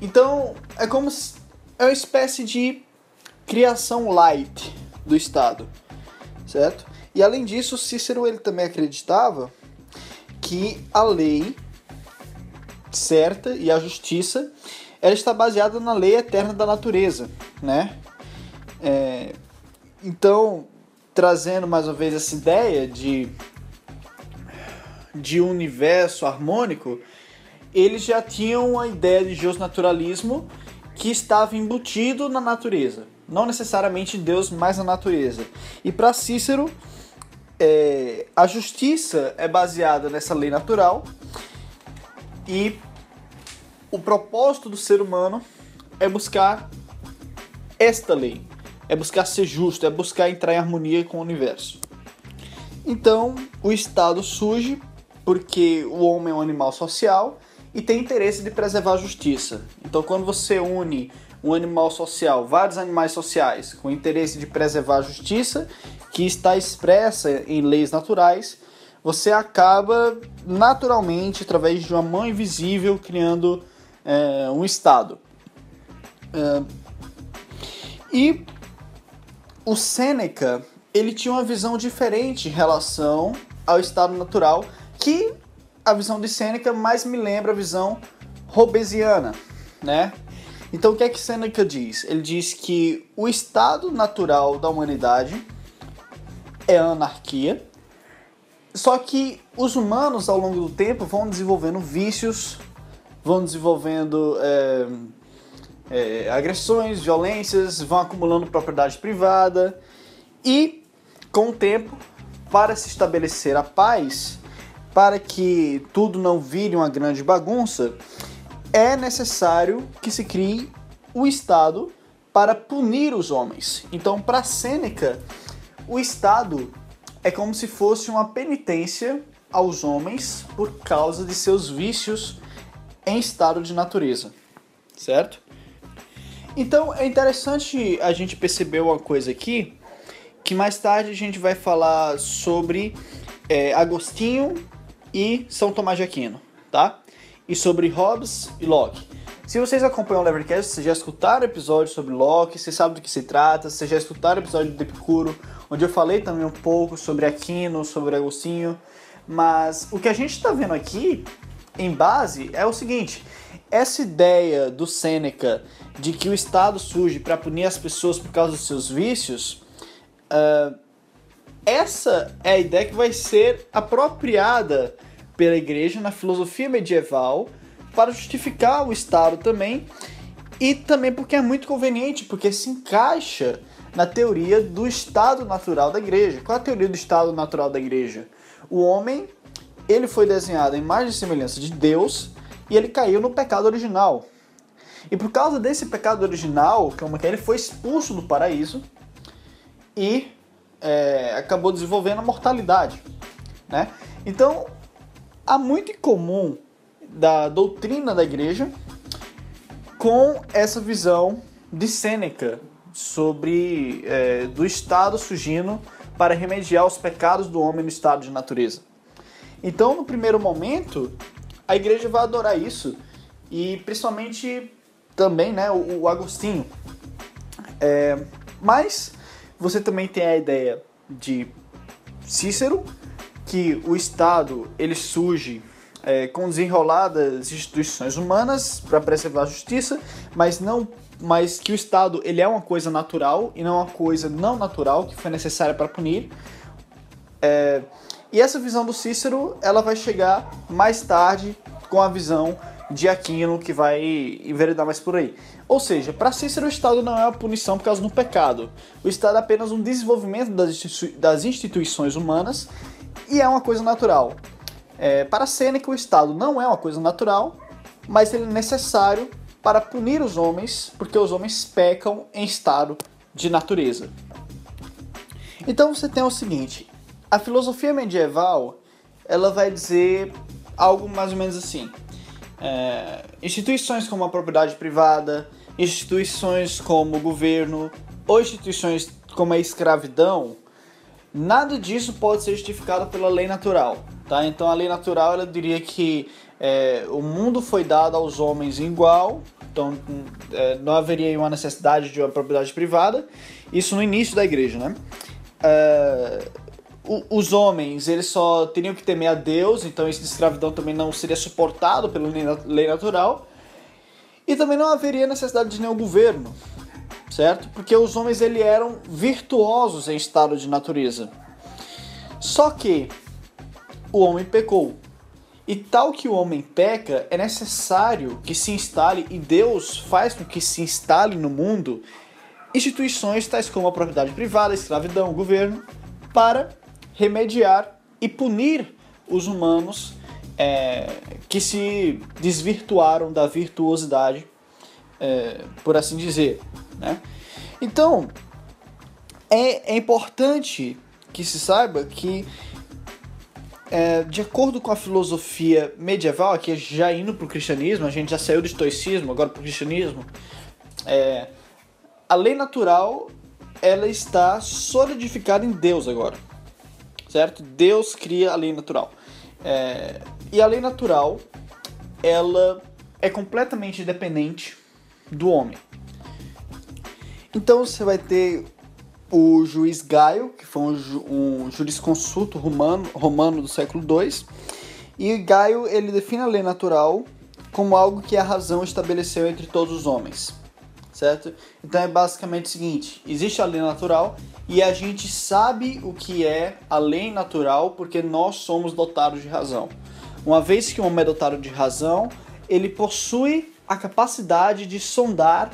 então, 0.00 0.54
é 0.76 0.86
como 0.86 1.10
se, 1.10 1.34
é 1.78 1.84
uma 1.84 1.92
espécie 1.92 2.44
de 2.44 2.82
criação 3.46 4.10
light 4.10 4.74
do 5.04 5.16
Estado, 5.16 5.68
certo? 6.46 6.84
E 7.14 7.22
além 7.22 7.44
disso, 7.44 7.78
Cícero 7.78 8.26
ele 8.26 8.38
também 8.38 8.66
acreditava 8.66 9.52
que 10.40 10.84
a 10.92 11.02
lei 11.02 11.56
certa 12.90 13.50
e 13.50 13.70
a 13.70 13.78
justiça 13.78 14.52
ela 15.00 15.14
está 15.14 15.34
baseada 15.34 15.78
na 15.78 15.92
lei 15.92 16.16
eterna 16.16 16.52
da 16.52 16.64
natureza, 16.64 17.30
né? 17.62 17.98
É, 18.82 19.32
então, 20.02 20.66
trazendo 21.14 21.66
mais 21.66 21.86
uma 21.86 21.94
vez 21.94 22.12
essa 22.12 22.34
ideia 22.34 22.86
de 22.86 23.28
de 25.14 25.40
universo 25.40 26.26
harmônico, 26.26 26.98
eles 27.72 28.02
já 28.02 28.20
tinham 28.20 28.72
uma 28.72 28.88
ideia 28.88 29.24
de 29.24 29.34
geonaturalismo 29.34 30.48
que 30.94 31.10
estava 31.10 31.56
embutido 31.56 32.28
na 32.28 32.40
natureza, 32.40 33.06
não 33.28 33.46
necessariamente 33.46 34.18
Deus, 34.18 34.50
mas 34.50 34.78
na 34.78 34.84
natureza. 34.84 35.44
E 35.84 35.92
para 35.92 36.12
Cícero, 36.12 36.70
é, 37.58 38.26
a 38.34 38.46
justiça 38.46 39.34
é 39.38 39.46
baseada 39.46 40.08
nessa 40.08 40.34
lei 40.34 40.50
natural 40.50 41.04
e 42.46 42.78
o 43.90 43.98
propósito 43.98 44.68
do 44.68 44.76
ser 44.76 45.00
humano 45.00 45.40
é 46.00 46.08
buscar 46.08 46.68
esta 47.78 48.14
lei, 48.14 48.42
é 48.88 48.96
buscar 48.96 49.24
ser 49.24 49.44
justo, 49.44 49.86
é 49.86 49.90
buscar 49.90 50.30
entrar 50.30 50.54
em 50.54 50.58
harmonia 50.58 51.04
com 51.04 51.18
o 51.18 51.20
universo. 51.20 51.80
Então, 52.86 53.34
o 53.62 53.72
Estado 53.72 54.22
surge 54.22 54.80
porque 55.24 55.84
o 55.84 56.04
homem 56.04 56.32
é 56.32 56.36
um 56.36 56.40
animal 56.40 56.70
social 56.70 57.38
e 57.74 57.80
tem 57.80 57.98
interesse 57.98 58.42
de 58.42 58.50
preservar 58.50 58.92
a 58.92 58.96
justiça. 58.98 59.62
Então, 59.84 60.02
quando 60.02 60.24
você 60.24 60.58
une 60.58 61.10
um 61.42 61.52
animal 61.52 61.90
social, 61.90 62.46
vários 62.46 62.78
animais 62.78 63.12
sociais, 63.12 63.74
com 63.74 63.90
interesse 63.90 64.38
de 64.38 64.46
preservar 64.46 64.96
a 64.96 65.02
justiça, 65.02 65.68
que 66.10 66.24
está 66.24 66.56
expressa 66.56 67.42
em 67.46 67.60
leis 67.60 67.90
naturais, 67.90 68.58
você 69.02 69.30
acaba 69.30 70.16
naturalmente, 70.46 71.42
através 71.42 71.84
de 71.84 71.92
uma 71.92 72.00
mão 72.00 72.26
invisível, 72.26 72.98
criando 72.98 73.62
é, 74.02 74.48
um 74.50 74.64
Estado. 74.64 75.18
É, 76.32 76.62
e 78.10 78.46
o 79.64 79.76
Sêneca 79.76 80.62
ele 80.92 81.12
tinha 81.12 81.32
uma 81.32 81.42
visão 81.42 81.76
diferente 81.76 82.48
em 82.48 82.52
relação 82.52 83.32
ao 83.66 83.80
estado 83.80 84.14
natural, 84.14 84.64
que 84.98 85.34
a 85.84 85.92
visão 85.92 86.20
de 86.20 86.28
Sêneca 86.28 86.72
mais 86.72 87.04
me 87.04 87.18
lembra 87.18 87.52
a 87.52 87.54
visão 87.54 87.98
robesiana, 88.46 89.34
né? 89.82 90.12
Então 90.72 90.92
o 90.92 90.96
que 90.96 91.02
é 91.02 91.08
que 91.08 91.18
Sêneca 91.18 91.64
diz? 91.64 92.04
Ele 92.04 92.22
diz 92.22 92.54
que 92.54 93.10
o 93.16 93.28
estado 93.28 93.90
natural 93.90 94.58
da 94.58 94.68
humanidade 94.68 95.44
é 96.66 96.78
a 96.78 96.86
anarquia, 96.86 97.66
só 98.72 98.98
que 98.98 99.40
os 99.56 99.76
humanos 99.76 100.28
ao 100.28 100.38
longo 100.38 100.68
do 100.68 100.70
tempo 100.70 101.04
vão 101.04 101.28
desenvolvendo 101.28 101.78
vícios, 101.78 102.58
vão 103.22 103.44
desenvolvendo 103.44 104.36
é, 104.40 104.86
é, 105.90 106.28
agressões, 106.30 107.00
violências, 107.00 107.80
vão 107.80 107.98
acumulando 107.98 108.46
propriedade 108.46 108.98
privada 108.98 109.78
e, 110.44 110.82
com 111.30 111.50
o 111.50 111.52
tempo, 111.52 111.96
para 112.50 112.76
se 112.76 112.88
estabelecer 112.88 113.56
a 113.56 113.62
paz, 113.62 114.38
para 114.92 115.18
que 115.18 115.84
tudo 115.92 116.18
não 116.18 116.40
vire 116.40 116.76
uma 116.76 116.88
grande 116.88 117.22
bagunça, 117.22 117.94
é 118.72 118.96
necessário 118.96 119.88
que 120.00 120.10
se 120.10 120.24
crie 120.24 120.70
o 121.12 121.26
Estado 121.26 121.92
para 122.32 122.54
punir 122.54 123.14
os 123.14 123.30
homens. 123.30 123.86
Então, 123.92 124.20
para 124.20 124.42
Sêneca, 124.42 125.20
o 125.86 125.98
Estado 125.98 126.72
é 127.22 127.30
como 127.30 127.54
se 127.54 127.66
fosse 127.66 128.10
uma 128.10 128.28
penitência 128.28 129.22
aos 129.52 129.84
homens 129.84 130.44
por 130.56 130.78
causa 130.80 131.24
de 131.24 131.32
seus 131.32 131.70
vícios 131.70 132.40
em 133.06 133.18
estado 133.18 133.62
de 133.62 133.72
natureza, 133.72 134.32
certo? 134.96 135.40
Então 136.56 136.94
é 136.94 137.04
interessante 137.04 137.98
a 138.00 138.12
gente 138.12 138.36
perceber 138.36 138.80
uma 138.80 138.98
coisa 138.98 139.32
aqui, 139.32 139.76
que 140.44 140.54
mais 140.54 140.78
tarde 140.78 141.10
a 141.10 141.14
gente 141.14 141.36
vai 141.36 141.54
falar 141.54 142.16
sobre 142.18 142.94
é, 143.48 143.72
Agostinho 143.74 144.54
e 145.12 145.46
São 145.48 145.72
Tomás 145.72 145.96
de 145.96 146.04
Aquino, 146.04 146.40
tá? 146.70 147.00
E 147.48 147.56
sobre 147.56 147.88
Hobbes 147.88 148.50
e 148.60 148.66
Locke. 148.66 149.04
Se 149.48 149.58
vocês 149.58 149.82
acompanham 149.82 150.22
o 150.22 150.24
Levercast, 150.24 150.70
vocês 150.72 150.86
já 150.86 150.92
escutaram 150.92 151.44
episódios 151.44 151.90
sobre 151.90 152.14
Locke, 152.14 152.58
vocês 152.58 152.74
sabem 152.74 152.94
do 152.94 153.02
que 153.02 153.10
se 153.10 153.24
trata, 153.24 153.68
vocês 153.68 153.90
já 153.90 153.96
escutaram 153.96 154.40
o 154.40 154.44
episódio 154.44 154.72
do 154.72 154.82
Epicuro, 154.82 155.36
onde 155.68 155.84
eu 155.84 155.88
falei 155.88 156.20
também 156.20 156.46
um 156.46 156.50
pouco 156.50 156.96
sobre 156.96 157.26
Aquino, 157.26 157.84
sobre 157.84 158.14
Agostinho, 158.14 158.80
mas 159.26 159.88
o 159.90 159.98
que 159.98 160.08
a 160.08 160.12
gente 160.12 160.30
está 160.30 160.52
vendo 160.52 160.72
aqui, 160.72 161.24
em 161.76 161.90
base, 161.90 162.48
é 162.52 162.64
o 162.64 162.72
seguinte: 162.72 163.24
essa 163.74 164.02
ideia 164.02 164.70
do 164.70 164.86
Sêneca 164.86 165.64
de 165.98 166.12
que 166.12 166.28
o 166.28 166.34
Estado 166.34 166.78
surge 166.78 167.18
para 167.18 167.36
punir 167.36 167.64
as 167.64 167.76
pessoas 167.76 168.20
por 168.20 168.30
causa 168.30 168.52
dos 168.52 168.64
seus 168.68 168.88
vícios, 168.88 169.64
uh, 170.32 170.78
essa 171.66 172.32
é 172.44 172.52
a 172.52 172.58
ideia 172.58 172.86
que 172.86 172.94
vai 172.94 173.12
ser 173.12 173.66
apropriada 173.72 174.94
pela 175.36 175.56
igreja 175.56 176.00
na 176.00 176.12
filosofia 176.12 176.68
medieval 176.68 177.48
para 177.96 178.12
justificar 178.12 178.86
o 178.86 178.92
Estado 178.92 179.38
também 179.38 179.86
e 180.60 180.76
também 180.76 181.12
porque 181.12 181.34
é 181.34 181.42
muito 181.42 181.66
conveniente, 181.66 182.26
porque 182.26 182.52
se 182.52 182.70
encaixa 182.70 183.58
na 183.92 184.06
teoria 184.06 184.60
do 184.60 184.86
estado 184.86 185.44
natural 185.44 185.90
da 185.90 185.98
igreja. 185.98 186.40
Qual 186.44 186.56
é 186.56 186.60
a 186.60 186.64
teoria 186.64 186.88
do 186.88 186.94
estado 186.94 187.32
natural 187.32 187.70
da 187.70 187.80
igreja? 187.80 188.28
O 188.70 188.80
homem, 188.80 189.28
ele 189.88 190.06
foi 190.06 190.26
desenhado 190.26 190.76
em 190.76 190.78
imagem 190.78 191.08
e 191.08 191.12
semelhança 191.12 191.58
de 191.58 191.72
Deus 191.72 192.33
e 192.68 192.76
ele 192.76 192.88
caiu 192.88 193.20
no 193.20 193.30
pecado 193.30 193.66
original. 193.66 194.26
E 195.10 195.16
por 195.16 195.30
causa 195.30 195.60
desse 195.60 195.86
pecado 195.86 196.22
original, 196.22 196.92
como 196.98 197.18
que 197.18 197.26
ele 197.26 197.36
foi 197.36 197.56
expulso 197.56 198.14
do 198.14 198.22
paraíso 198.22 198.82
e 199.96 200.32
é, 200.80 201.34
acabou 201.36 201.72
desenvolvendo 201.72 202.18
a 202.18 202.22
mortalidade, 202.22 203.02
né? 203.68 203.90
Então, 204.26 204.66
há 205.46 205.58
muito 205.58 205.92
em 205.92 205.96
comum 205.96 206.56
da 207.08 207.48
doutrina 207.48 208.14
da 208.14 208.24
igreja 208.24 208.70
com 209.98 210.42
essa 210.52 210.80
visão 210.80 211.42
de 211.72 211.86
Sêneca 211.86 212.60
sobre 212.92 214.04
é, 214.06 214.46
do 214.46 214.64
Estado 214.64 215.18
surgindo 215.18 215.80
para 216.16 216.34
remediar 216.34 216.86
os 216.86 216.96
pecados 216.96 217.48
do 217.48 217.60
homem 217.60 217.82
no 217.82 217.88
estado 217.88 218.22
de 218.22 218.30
natureza. 218.30 218.82
Então, 219.62 219.96
no 219.96 220.04
primeiro 220.04 220.38
momento, 220.38 221.12
a 221.66 221.76
igreja 221.76 222.08
vai 222.08 222.22
adorar 222.22 222.58
isso 222.58 222.96
e 223.50 223.78
principalmente 223.84 224.72
também, 225.14 225.52
né, 225.52 225.70
o, 225.70 226.00
o 226.00 226.08
Agostinho. 226.08 226.66
É, 227.80 228.18
mas 228.60 229.12
você 229.58 229.80
também 229.80 230.08
tem 230.08 230.26
a 230.26 230.36
ideia 230.36 230.82
de 231.08 231.46
Cícero, 232.22 232.84
que 233.46 233.80
o 233.86 233.94
Estado 233.94 234.70
ele 234.78 234.94
surge 234.94 235.62
é, 236.02 236.26
com 236.26 236.48
desenroladas 236.48 237.52
instituições 237.52 238.16
humanas 238.16 238.80
para 238.80 239.00
preservar 239.00 239.42
a 239.42 239.46
justiça, 239.46 240.00
mas 240.34 240.60
não 240.60 240.86
mas 241.20 241.58
que 241.58 241.70
o 241.70 241.74
Estado 241.74 242.20
ele 242.24 242.40
é 242.40 242.48
uma 242.48 242.60
coisa 242.60 242.90
natural 242.90 243.52
e 243.54 243.62
não 243.62 243.76
uma 243.76 243.86
coisa 243.86 244.28
não 244.28 244.56
natural 244.56 245.06
que 245.06 245.14
foi 245.14 245.30
necessária 245.30 245.72
para 245.72 245.86
punir. 245.86 246.30
É, 247.40 247.82
e 248.34 248.40
essa 248.40 248.58
visão 248.58 248.84
do 248.84 248.92
Cícero 248.92 249.56
ela 249.62 249.80
vai 249.80 249.94
chegar 249.94 250.50
mais 250.68 251.02
tarde 251.02 251.56
com 251.88 252.02
a 252.02 252.08
visão 252.08 252.58
de 252.90 253.08
Aquino 253.08 253.60
que 253.60 253.72
vai 253.72 254.02
enveredar 254.44 254.84
mais 254.84 254.98
por 254.98 255.14
aí. 255.14 255.36
Ou 255.68 255.78
seja, 255.78 256.12
para 256.12 256.32
Cícero 256.32 256.66
o 256.66 256.68
Estado 256.68 257.00
não 257.00 257.16
é 257.16 257.24
uma 257.26 257.32
punição 257.32 257.78
por 257.78 257.84
causa 257.84 258.02
do 258.02 258.10
pecado. 258.10 258.72
O 259.04 259.08
Estado 259.08 259.36
é 259.36 259.38
apenas 259.38 259.70
um 259.70 259.80
desenvolvimento 259.80 260.50
das, 260.50 261.44
instituições 261.44 262.16
humanas 262.16 262.68
e 263.30 263.40
é 263.40 263.48
uma 263.48 263.60
coisa 263.60 263.84
natural. 263.84 264.34
É, 264.98 265.22
para 265.22 265.46
Sêneca 265.46 265.88
o 265.88 265.94
Estado 265.94 266.34
não 266.34 266.60
é 266.60 266.66
uma 266.66 266.76
coisa 266.76 267.00
natural, 267.00 267.56
mas 268.08 268.34
ele 268.34 268.42
é 268.42 268.48
necessário 268.48 269.30
para 269.62 269.80
punir 269.80 270.20
os 270.20 270.36
homens, 270.36 270.92
porque 270.98 271.16
os 271.16 271.30
homens 271.30 271.64
pecam 271.64 272.26
em 272.34 272.44
estado 272.44 272.98
de 273.32 273.48
natureza. 273.48 274.10
Então 275.68 275.94
você 275.94 276.08
tem 276.08 276.24
o 276.24 276.30
seguinte: 276.32 276.90
a 277.34 277.38
filosofia 277.40 277.92
medieval 277.92 278.78
ela 279.24 279.50
vai 279.50 279.68
dizer 279.68 280.32
algo 280.76 281.08
mais 281.08 281.32
ou 281.32 281.36
menos 281.36 281.56
assim. 281.56 281.90
É, 282.60 283.24
instituições 283.42 284.06
como 284.06 284.22
a 284.22 284.28
propriedade 284.28 284.76
privada, 284.76 285.48
instituições 285.76 286.80
como 286.80 287.16
o 287.16 287.20
governo 287.20 287.90
ou 288.24 288.40
instituições 288.40 289.10
como 289.34 289.52
a 289.52 289.58
escravidão, 289.58 290.56
nada 291.34 291.76
disso 291.76 292.12
pode 292.12 292.44
ser 292.44 292.52
justificado 292.52 293.06
pela 293.08 293.28
lei 293.28 293.48
natural. 293.48 293.98
Tá? 294.28 294.46
Então 294.46 294.68
a 294.68 294.74
lei 294.74 294.88
natural 294.88 295.32
ela 295.32 295.46
diria 295.46 295.80
que 295.80 296.30
é, 296.60 297.04
o 297.08 297.20
mundo 297.20 297.60
foi 297.60 297.82
dado 297.82 298.16
aos 298.16 298.38
homens 298.38 298.78
igual, 298.78 299.42
então 299.72 299.98
é, 300.52 300.76
não 300.76 300.94
haveria 300.94 301.36
uma 301.36 301.50
necessidade 301.50 302.10
de 302.10 302.20
uma 302.20 302.28
propriedade 302.28 302.72
privada. 302.72 303.26
Isso 303.72 303.96
no 303.96 304.02
início 304.04 304.36
da 304.36 304.44
igreja, 304.44 304.78
né? 304.78 304.94
Os 307.28 307.52
homens 307.52 308.08
eles 308.08 308.26
só 308.26 308.66
teriam 308.66 308.94
que 308.94 309.02
temer 309.02 309.28
a 309.28 309.34
Deus, 309.34 309.84
então 309.84 310.08
esse 310.08 310.20
de 310.20 310.26
escravidão 310.26 310.72
também 310.72 310.94
não 310.94 311.12
seria 311.12 311.36
suportado 311.36 312.08
pela 312.08 312.28
lei 312.64 312.86
natural. 312.86 313.46
E 314.46 314.56
também 314.56 314.78
não 314.78 314.92
haveria 314.92 315.26
necessidade 315.26 315.68
de 315.68 315.80
nenhum 315.80 315.96
governo, 315.96 316.54
certo? 317.30 317.68
Porque 317.70 317.94
os 317.94 318.16
homens 318.16 318.40
ele 318.40 318.62
eram 318.62 319.00
virtuosos 319.06 320.08
em 320.08 320.16
estado 320.16 320.56
de 320.56 320.68
natureza. 320.68 321.30
Só 322.40 322.70
que 322.70 323.08
o 324.12 324.20
homem 324.20 324.44
pecou. 324.44 324.96
E 325.66 325.76
tal 325.76 326.12
que 326.12 326.28
o 326.28 326.34
homem 326.34 326.60
peca, 326.60 327.26
é 327.30 327.38
necessário 327.38 328.38
que 328.44 328.54
se 328.54 328.70
instale, 328.70 329.26
e 329.30 329.38
Deus 329.38 329.98
faz 329.98 330.34
com 330.34 330.44
que 330.44 330.60
se 330.60 330.82
instale 330.82 331.36
no 331.36 331.48
mundo 331.48 332.02
instituições 332.74 333.46
tais 333.46 333.70
como 333.70 333.88
a 333.88 333.92
propriedade 333.92 334.32
privada, 334.32 334.72
a 334.72 334.74
escravidão, 334.74 335.30
o 335.30 335.34
governo, 335.34 335.82
para 336.34 336.68
remediar 337.14 337.98
e 338.20 338.28
punir 338.28 338.94
os 339.28 339.46
humanos 339.46 340.14
é, 340.58 341.08
que 341.48 341.60
se 341.60 342.20
desvirtuaram 342.40 343.32
da 343.32 343.46
virtuosidade, 343.46 344.46
é, 345.18 345.64
por 345.82 345.96
assim 345.96 346.16
dizer. 346.16 346.60
Né? 346.98 347.20
Então, 347.80 348.28
é, 349.50 349.94
é 349.94 349.96
importante 349.96 350.96
que 351.32 351.44
se 351.44 351.58
saiba 351.58 352.04
que, 352.04 352.46
é, 353.90 354.22
de 354.22 354.40
acordo 354.40 354.80
com 354.80 354.90
a 354.90 354.96
filosofia 354.96 355.92
medieval, 355.98 356.52
aqui 356.52 356.76
já 356.76 357.12
indo 357.12 357.34
para 357.34 357.44
o 357.44 357.48
cristianismo, 357.48 358.06
a 358.06 358.10
gente 358.10 358.30
já 358.30 358.38
saiu 358.38 358.60
do 358.60 358.66
estoicismo, 358.66 359.32
agora 359.32 359.48
para 359.48 359.60
o 359.60 359.62
cristianismo, 359.62 360.24
é, 361.06 361.48
a 362.28 362.34
lei 362.34 362.54
natural 362.54 363.28
ela 363.82 364.06
está 364.06 364.60
solidificada 364.60 365.66
em 365.66 365.72
Deus 365.72 366.08
agora, 366.08 366.36
certo? 367.34 367.64
Deus 367.64 368.14
cria 368.14 368.52
a 368.52 368.54
lei 368.54 368.72
natural. 368.72 369.10
É, 369.64 370.20
e 370.52 370.62
a 370.62 370.66
lei 370.68 370.80
natural, 370.80 371.40
ela 372.22 372.80
é 373.20 373.28
completamente 373.28 374.02
independente 374.02 374.78
do 375.32 375.48
homem. 375.48 375.76
Então 377.52 377.84
você 377.84 378.04
vai 378.04 378.18
ter 378.18 378.64
o 379.32 379.66
juiz 379.66 380.00
Gaio, 380.00 380.50
que 380.50 380.64
foi 380.64 380.82
um, 380.82 380.96
ju 380.96 381.24
um 381.28 381.70
jurisconsulto 381.72 382.56
romano, 382.56 383.10
romano 383.12 383.60
do 383.60 383.66
século 383.66 384.04
II, 384.08 384.46
e 385.18 385.36
Gaio 385.38 385.88
ele 385.88 386.12
define 386.12 386.42
a 386.42 386.46
lei 386.46 386.62
natural 386.62 387.24
como 387.72 387.96
algo 387.96 388.22
que 388.22 388.36
a 388.36 388.44
razão 388.44 388.84
estabeleceu 388.84 389.48
entre 389.48 389.66
todos 389.66 389.92
os 389.92 390.06
homens, 390.06 390.54
certo? 391.24 391.54
Então 391.82 392.02
é 392.02 392.08
basicamente 392.08 392.66
o 392.66 392.68
seguinte: 392.68 393.22
existe 393.26 393.62
a 393.62 393.64
lei 393.64 393.80
natural 393.80 394.36
e 394.68 394.82
a 394.82 394.92
gente 394.92 395.26
sabe 395.26 396.00
o 396.02 396.12
que 396.12 396.46
é 396.46 396.76
a 396.88 396.98
lei 396.98 397.32
natural 397.32 397.92
porque 397.92 398.22
nós 398.22 398.56
somos 398.56 398.92
dotados 398.92 399.40
de 399.42 399.48
razão. 399.48 399.88
Uma 400.44 400.60
vez 400.60 400.92
que 400.92 401.00
o 401.00 401.04
homem 401.04 401.22
é 401.22 401.24
dotado 401.24 401.56
de 401.56 401.70
razão, 401.70 402.28
ele 402.68 402.90
possui 402.90 403.72
a 403.88 403.96
capacidade 403.96 404.84
de 404.86 405.00
sondar 405.00 405.70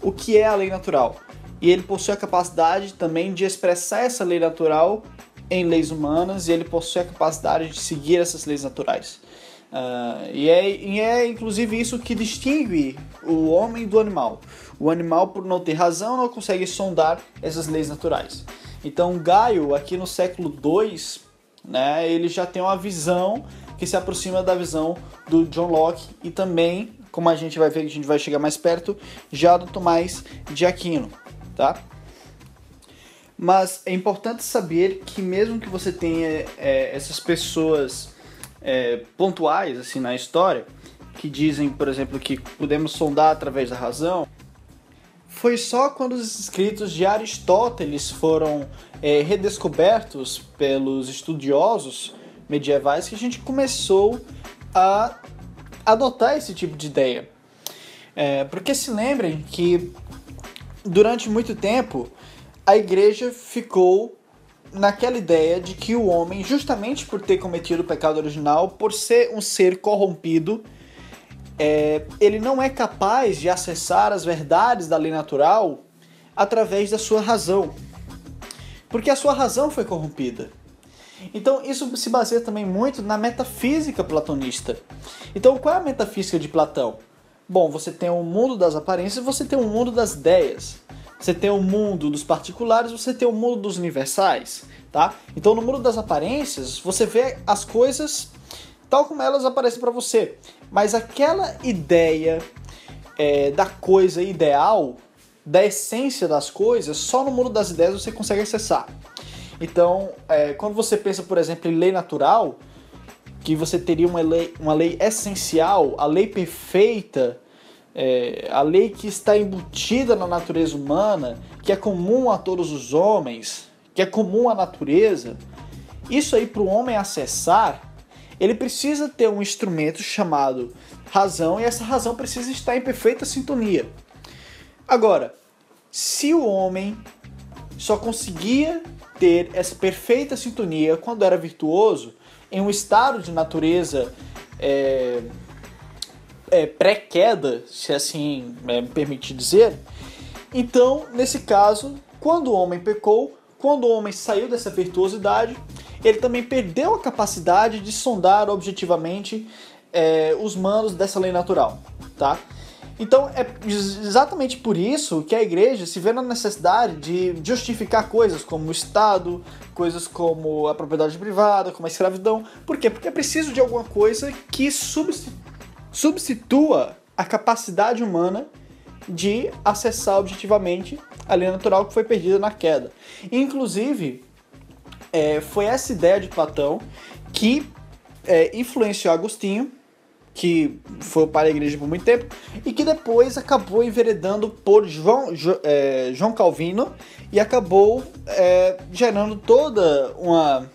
o 0.00 0.10
que 0.10 0.38
é 0.38 0.46
a 0.46 0.54
lei 0.54 0.70
natural. 0.70 1.16
E 1.60 1.70
ele 1.70 1.82
possui 1.82 2.14
a 2.14 2.16
capacidade 2.16 2.94
também 2.94 3.32
de 3.34 3.44
expressar 3.44 4.00
essa 4.00 4.24
lei 4.24 4.40
natural 4.40 5.02
em 5.50 5.64
leis 5.64 5.90
humanas 5.90 6.48
e 6.48 6.52
ele 6.52 6.64
possui 6.64 7.02
a 7.02 7.04
capacidade 7.04 7.68
de 7.68 7.78
seguir 7.78 8.16
essas 8.16 8.46
leis 8.46 8.64
naturais. 8.64 9.20
Uh, 9.72 10.30
e, 10.34 10.50
é, 10.50 10.70
e 10.70 11.00
é 11.00 11.26
inclusive 11.26 11.80
isso 11.80 11.98
que 11.98 12.14
distingue 12.14 12.98
o 13.22 13.48
homem 13.48 13.86
do 13.86 13.98
animal. 13.98 14.40
O 14.78 14.90
animal, 14.90 15.28
por 15.28 15.44
não 15.44 15.60
ter 15.60 15.72
razão, 15.72 16.16
não 16.16 16.28
consegue 16.28 16.66
sondar 16.66 17.20
essas 17.40 17.68
leis 17.68 17.88
naturais. 17.88 18.44
Então, 18.84 19.18
Gaio, 19.18 19.74
aqui 19.74 19.96
no 19.96 20.06
século 20.06 20.54
II, 20.62 20.96
né, 21.64 22.08
ele 22.10 22.28
já 22.28 22.44
tem 22.44 22.60
uma 22.60 22.76
visão 22.76 23.46
que 23.78 23.86
se 23.86 23.96
aproxima 23.96 24.42
da 24.42 24.54
visão 24.54 24.96
do 25.28 25.46
John 25.46 25.68
Locke 25.68 26.08
e 26.22 26.30
também 26.30 26.92
como 27.12 27.28
a 27.28 27.36
gente 27.36 27.58
vai 27.58 27.68
ver 27.68 27.80
a 27.80 27.88
gente 27.88 28.06
vai 28.06 28.18
chegar 28.18 28.38
mais 28.38 28.56
perto, 28.56 28.96
já 29.30 29.58
do 29.58 29.66
Tomás 29.66 30.24
de 30.50 30.64
Aquino, 30.64 31.10
tá? 31.54 31.80
Mas 33.36 33.82
é 33.84 33.92
importante 33.92 34.42
saber 34.42 35.02
que 35.04 35.20
mesmo 35.20 35.60
que 35.60 35.68
você 35.68 35.92
tenha 35.92 36.46
é, 36.56 36.96
essas 36.96 37.20
pessoas 37.20 38.08
é, 38.62 39.02
pontuais 39.16 39.78
assim 39.78 40.00
na 40.00 40.14
história, 40.14 40.66
que 41.16 41.28
dizem, 41.28 41.68
por 41.68 41.88
exemplo, 41.88 42.18
que 42.18 42.40
podemos 42.40 42.92
sondar 42.92 43.32
através 43.32 43.70
da 43.70 43.76
razão, 43.76 44.26
foi 45.28 45.56
só 45.56 45.90
quando 45.90 46.12
os 46.12 46.38
escritos 46.38 46.92
de 46.92 47.04
Aristóteles 47.04 48.10
foram 48.10 48.68
é, 49.02 49.22
redescobertos 49.22 50.38
pelos 50.38 51.08
estudiosos 51.08 52.14
medievais 52.48 53.08
que 53.08 53.14
a 53.14 53.18
gente 53.18 53.40
começou 53.40 54.20
a 54.74 55.18
adotar 55.84 56.36
esse 56.36 56.54
tipo 56.54 56.76
de 56.76 56.86
ideia. 56.86 57.28
É, 58.14 58.44
porque 58.44 58.74
se 58.74 58.90
lembrem 58.90 59.42
que 59.50 59.92
durante 60.84 61.28
muito 61.28 61.54
tempo 61.54 62.10
a 62.66 62.76
igreja 62.76 63.30
ficou 63.30 64.16
naquela 64.72 65.18
ideia 65.18 65.60
de 65.60 65.74
que 65.74 65.94
o 65.94 66.06
homem, 66.06 66.42
justamente 66.42 67.06
por 67.06 67.20
ter 67.20 67.38
cometido 67.38 67.82
o 67.82 67.86
pecado 67.86 68.16
original, 68.16 68.68
por 68.68 68.92
ser 68.92 69.34
um 69.34 69.40
ser 69.40 69.80
corrompido, 69.80 70.62
é, 71.58 72.06
ele 72.18 72.40
não 72.40 72.62
é 72.62 72.68
capaz 72.68 73.38
de 73.38 73.48
acessar 73.48 74.12
as 74.12 74.24
verdades 74.24 74.88
da 74.88 74.96
lei 74.96 75.12
natural 75.12 75.84
através 76.34 76.90
da 76.90 76.98
sua 76.98 77.20
razão. 77.20 77.74
Porque 78.88 79.10
a 79.10 79.16
sua 79.16 79.32
razão 79.32 79.70
foi 79.70 79.84
corrompida. 79.84 80.50
Então 81.32 81.62
isso 81.62 81.96
se 81.96 82.10
baseia 82.10 82.40
também 82.40 82.66
muito 82.66 83.00
na 83.02 83.16
metafísica 83.16 84.02
platonista. 84.02 84.76
Então 85.34 85.56
qual 85.58 85.76
é 85.76 85.78
a 85.78 85.82
metafísica 85.82 86.38
de 86.38 86.48
Platão? 86.48 86.98
Bom, 87.48 87.70
você 87.70 87.92
tem 87.92 88.10
o 88.10 88.22
mundo 88.22 88.56
das 88.56 88.74
aparências, 88.74 89.24
você 89.24 89.44
tem 89.44 89.58
o 89.58 89.68
mundo 89.68 89.92
das 89.92 90.14
ideias. 90.14 90.80
Você 91.22 91.32
tem 91.32 91.50
o 91.50 91.62
mundo 91.62 92.10
dos 92.10 92.24
particulares, 92.24 92.90
você 92.90 93.14
tem 93.14 93.28
o 93.28 93.32
mundo 93.32 93.62
dos 93.62 93.78
universais, 93.78 94.64
tá? 94.90 95.14
Então 95.36 95.54
no 95.54 95.62
mundo 95.62 95.78
das 95.78 95.96
aparências, 95.96 96.80
você 96.80 97.06
vê 97.06 97.38
as 97.46 97.64
coisas 97.64 98.28
tal 98.90 99.04
como 99.04 99.22
elas 99.22 99.44
aparecem 99.44 99.78
para 99.78 99.92
você. 99.92 100.36
Mas 100.70 100.96
aquela 100.96 101.56
ideia 101.62 102.42
é, 103.16 103.52
da 103.52 103.66
coisa 103.66 104.20
ideal, 104.20 104.96
da 105.46 105.64
essência 105.64 106.26
das 106.26 106.50
coisas, 106.50 106.96
só 106.96 107.24
no 107.24 107.30
mundo 107.30 107.50
das 107.50 107.70
ideias 107.70 108.02
você 108.02 108.10
consegue 108.10 108.40
acessar. 108.42 108.88
Então, 109.60 110.10
é, 110.28 110.54
quando 110.54 110.74
você 110.74 110.96
pensa, 110.96 111.22
por 111.22 111.38
exemplo, 111.38 111.70
em 111.70 111.78
lei 111.78 111.92
natural, 111.92 112.58
que 113.44 113.54
você 113.54 113.78
teria 113.78 114.08
uma 114.08 114.20
lei, 114.20 114.52
uma 114.58 114.74
lei 114.74 114.98
essencial, 115.00 115.94
a 115.98 116.04
lei 116.04 116.26
perfeita, 116.26 117.40
é, 117.94 118.48
a 118.50 118.62
lei 118.62 118.90
que 118.90 119.06
está 119.06 119.36
embutida 119.36 120.16
na 120.16 120.26
natureza 120.26 120.76
humana, 120.76 121.38
que 121.62 121.72
é 121.72 121.76
comum 121.76 122.30
a 122.30 122.38
todos 122.38 122.72
os 122.72 122.94
homens, 122.94 123.70
que 123.94 124.00
é 124.00 124.06
comum 124.06 124.48
à 124.48 124.54
natureza, 124.54 125.36
isso 126.10 126.34
aí 126.34 126.46
para 126.46 126.62
o 126.62 126.66
homem 126.66 126.96
acessar, 126.96 127.92
ele 128.40 128.54
precisa 128.54 129.08
ter 129.08 129.28
um 129.28 129.40
instrumento 129.40 130.02
chamado 130.02 130.74
razão 131.10 131.60
e 131.60 131.64
essa 131.64 131.84
razão 131.84 132.14
precisa 132.14 132.50
estar 132.50 132.76
em 132.76 132.80
perfeita 132.80 133.24
sintonia. 133.24 133.88
Agora, 134.88 135.34
se 135.90 136.32
o 136.34 136.44
homem 136.44 136.96
só 137.78 137.96
conseguia 137.96 138.82
ter 139.18 139.50
essa 139.52 139.74
perfeita 139.74 140.36
sintonia 140.36 140.96
quando 140.96 141.22
era 141.22 141.36
virtuoso, 141.36 142.14
em 142.50 142.60
um 142.60 142.68
estado 142.68 143.20
de 143.20 143.30
natureza 143.30 144.12
é, 144.58 145.22
é, 146.52 146.66
pré-queda, 146.66 147.64
se 147.66 147.94
assim 147.94 148.54
é, 148.68 148.82
me 148.82 148.88
permite 148.88 149.32
dizer. 149.32 149.72
Então, 150.52 151.06
nesse 151.14 151.40
caso, 151.40 151.96
quando 152.20 152.48
o 152.48 152.52
homem 152.52 152.78
pecou, 152.78 153.36
quando 153.58 153.84
o 153.84 153.90
homem 153.90 154.12
saiu 154.12 154.48
dessa 154.48 154.68
virtuosidade, 154.68 155.56
ele 156.04 156.18
também 156.18 156.42
perdeu 156.42 156.94
a 156.94 156.98
capacidade 156.98 157.80
de 157.80 157.90
sondar 157.90 158.50
objetivamente 158.50 159.48
é, 159.92 160.36
os 160.38 160.54
manos 160.54 160.94
dessa 160.94 161.18
lei 161.18 161.32
natural, 161.32 161.78
tá? 162.18 162.38
Então 162.98 163.30
é 163.30 163.46
exatamente 163.66 164.58
por 164.58 164.76
isso 164.76 165.22
que 165.22 165.34
a 165.34 165.42
igreja 165.42 165.86
se 165.86 165.98
vê 165.98 166.12
na 166.12 166.22
necessidade 166.22 166.96
de 166.96 167.34
justificar 167.42 168.08
coisas 168.08 168.44
como 168.44 168.68
o 168.68 168.72
Estado, 168.72 169.42
coisas 169.74 170.06
como 170.06 170.68
a 170.68 170.74
propriedade 170.74 171.16
privada, 171.16 171.72
como 171.72 171.86
a 171.86 171.90
escravidão. 171.90 172.44
Por 172.66 172.76
quê? 172.76 172.90
Porque 172.90 173.08
é 173.08 173.10
preciso 173.10 173.52
de 173.52 173.60
alguma 173.60 173.84
coisa 173.84 174.30
que 174.50 174.70
substitua 174.70 175.51
a 177.16 177.24
capacidade 177.24 178.02
humana 178.02 178.46
de 179.08 179.50
acessar 179.64 180.18
objetivamente 180.18 180.98
a 181.28 181.34
lei 181.34 181.50
natural 181.50 181.86
que 181.86 181.94
foi 181.94 182.04
perdida 182.04 182.38
na 182.38 182.50
queda. 182.50 182.92
Inclusive, 183.30 184.24
é, 185.12 185.40
foi 185.40 185.66
essa 185.66 185.92
ideia 185.92 186.20
de 186.20 186.28
Platão 186.28 186.80
que 187.32 187.66
é, 188.24 188.56
influenciou 188.56 189.12
Agostinho 189.12 189.70
que 190.34 190.80
foi 191.00 191.26
para 191.26 191.48
a 191.48 191.50
igreja 191.50 191.76
por 191.76 191.86
muito 191.86 192.04
tempo, 192.04 192.34
e 192.64 192.72
que 192.72 192.84
depois 192.84 193.36
acabou 193.36 193.84
enveredando 193.84 194.48
por 194.48 194.86
João, 194.86 195.34
jo, 195.34 195.58
é, 195.62 196.10
João 196.14 196.32
Calvino 196.32 196.92
e 197.30 197.38
acabou 197.38 198.02
é, 198.26 198.78
gerando 198.90 199.36
toda 199.36 200.12
uma 200.18 200.70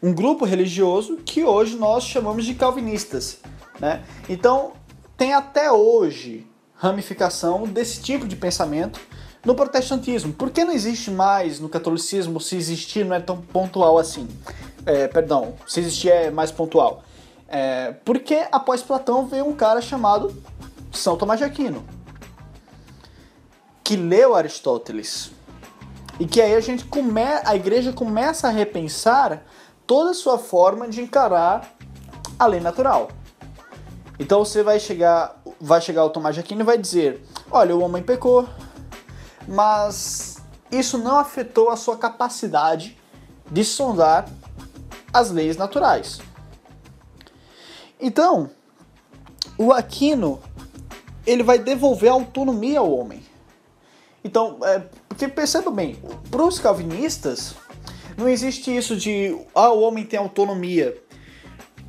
um 0.00 0.12
grupo 0.12 0.44
religioso 0.44 1.18
que 1.24 1.42
hoje 1.42 1.76
nós 1.76 2.04
chamamos 2.04 2.44
de 2.44 2.54
calvinistas, 2.54 3.40
né? 3.78 4.02
Então 4.28 4.72
tem 5.16 5.34
até 5.34 5.70
hoje 5.70 6.46
ramificação 6.74 7.64
desse 7.64 8.00
tipo 8.00 8.26
de 8.26 8.36
pensamento 8.36 9.00
no 9.44 9.54
protestantismo. 9.54 10.32
Por 10.32 10.50
que 10.50 10.64
não 10.64 10.72
existe 10.72 11.10
mais 11.10 11.58
no 11.58 11.68
catolicismo? 11.68 12.40
Se 12.40 12.56
existir, 12.56 13.04
não 13.04 13.16
é 13.16 13.20
tão 13.20 13.40
pontual 13.40 13.98
assim. 13.98 14.28
É, 14.86 15.08
perdão, 15.08 15.54
se 15.66 15.80
existir 15.80 16.10
é 16.10 16.30
mais 16.30 16.52
pontual. 16.52 17.02
É, 17.48 17.92
porque 18.04 18.46
após 18.52 18.82
Platão 18.82 19.26
veio 19.26 19.46
um 19.46 19.54
cara 19.54 19.80
chamado 19.80 20.34
São 20.92 21.16
Tomás 21.16 21.38
de 21.38 21.44
Aquino, 21.44 21.84
que 23.82 23.96
leu 23.96 24.34
Aristóteles. 24.34 25.32
E 26.20 26.26
que 26.26 26.40
aí 26.42 26.54
a 26.54 26.60
gente 26.60 26.84
come, 26.84 27.22
a 27.44 27.54
igreja 27.54 27.92
começa 27.92 28.48
a 28.48 28.50
repensar 28.50 29.44
toda 29.86 30.10
a 30.10 30.14
sua 30.14 30.36
forma 30.36 30.88
de 30.88 31.00
encarar 31.00 31.74
a 32.38 32.46
lei 32.46 32.60
natural. 32.60 33.08
Então 34.18 34.44
você 34.44 34.62
vai 34.62 34.80
chegar, 34.80 35.40
vai 35.60 35.80
chegar 35.80 36.04
o 36.04 36.10
Tomás 36.10 36.34
de 36.34 36.40
Aquino 36.40 36.62
e 36.62 36.64
vai 36.64 36.78
dizer: 36.78 37.22
"Olha, 37.50 37.76
o 37.76 37.80
homem 37.80 38.02
pecou, 38.02 38.48
mas 39.46 40.38
isso 40.70 40.98
não 40.98 41.18
afetou 41.18 41.70
a 41.70 41.76
sua 41.76 41.96
capacidade 41.96 42.98
de 43.50 43.64
sondar 43.64 44.28
as 45.12 45.30
leis 45.30 45.56
naturais. 45.56 46.20
Então, 48.00 48.50
o 49.56 49.72
Aquino 49.72 50.40
ele 51.26 51.42
vai 51.42 51.58
devolver 51.58 52.10
a 52.10 52.14
autonomia 52.14 52.78
ao 52.78 52.90
homem. 52.90 53.22
Então, 54.22 54.58
é, 54.62 54.82
porque 55.08 55.28
perceba 55.28 55.70
bem, 55.70 55.98
para 56.30 56.42
os 56.42 56.58
calvinistas 56.58 57.54
não 58.16 58.28
existe 58.28 58.74
isso 58.74 58.96
de 58.96 59.36
ah, 59.54 59.70
o 59.70 59.80
homem 59.80 60.04
tem 60.04 60.18
autonomia, 60.18 60.96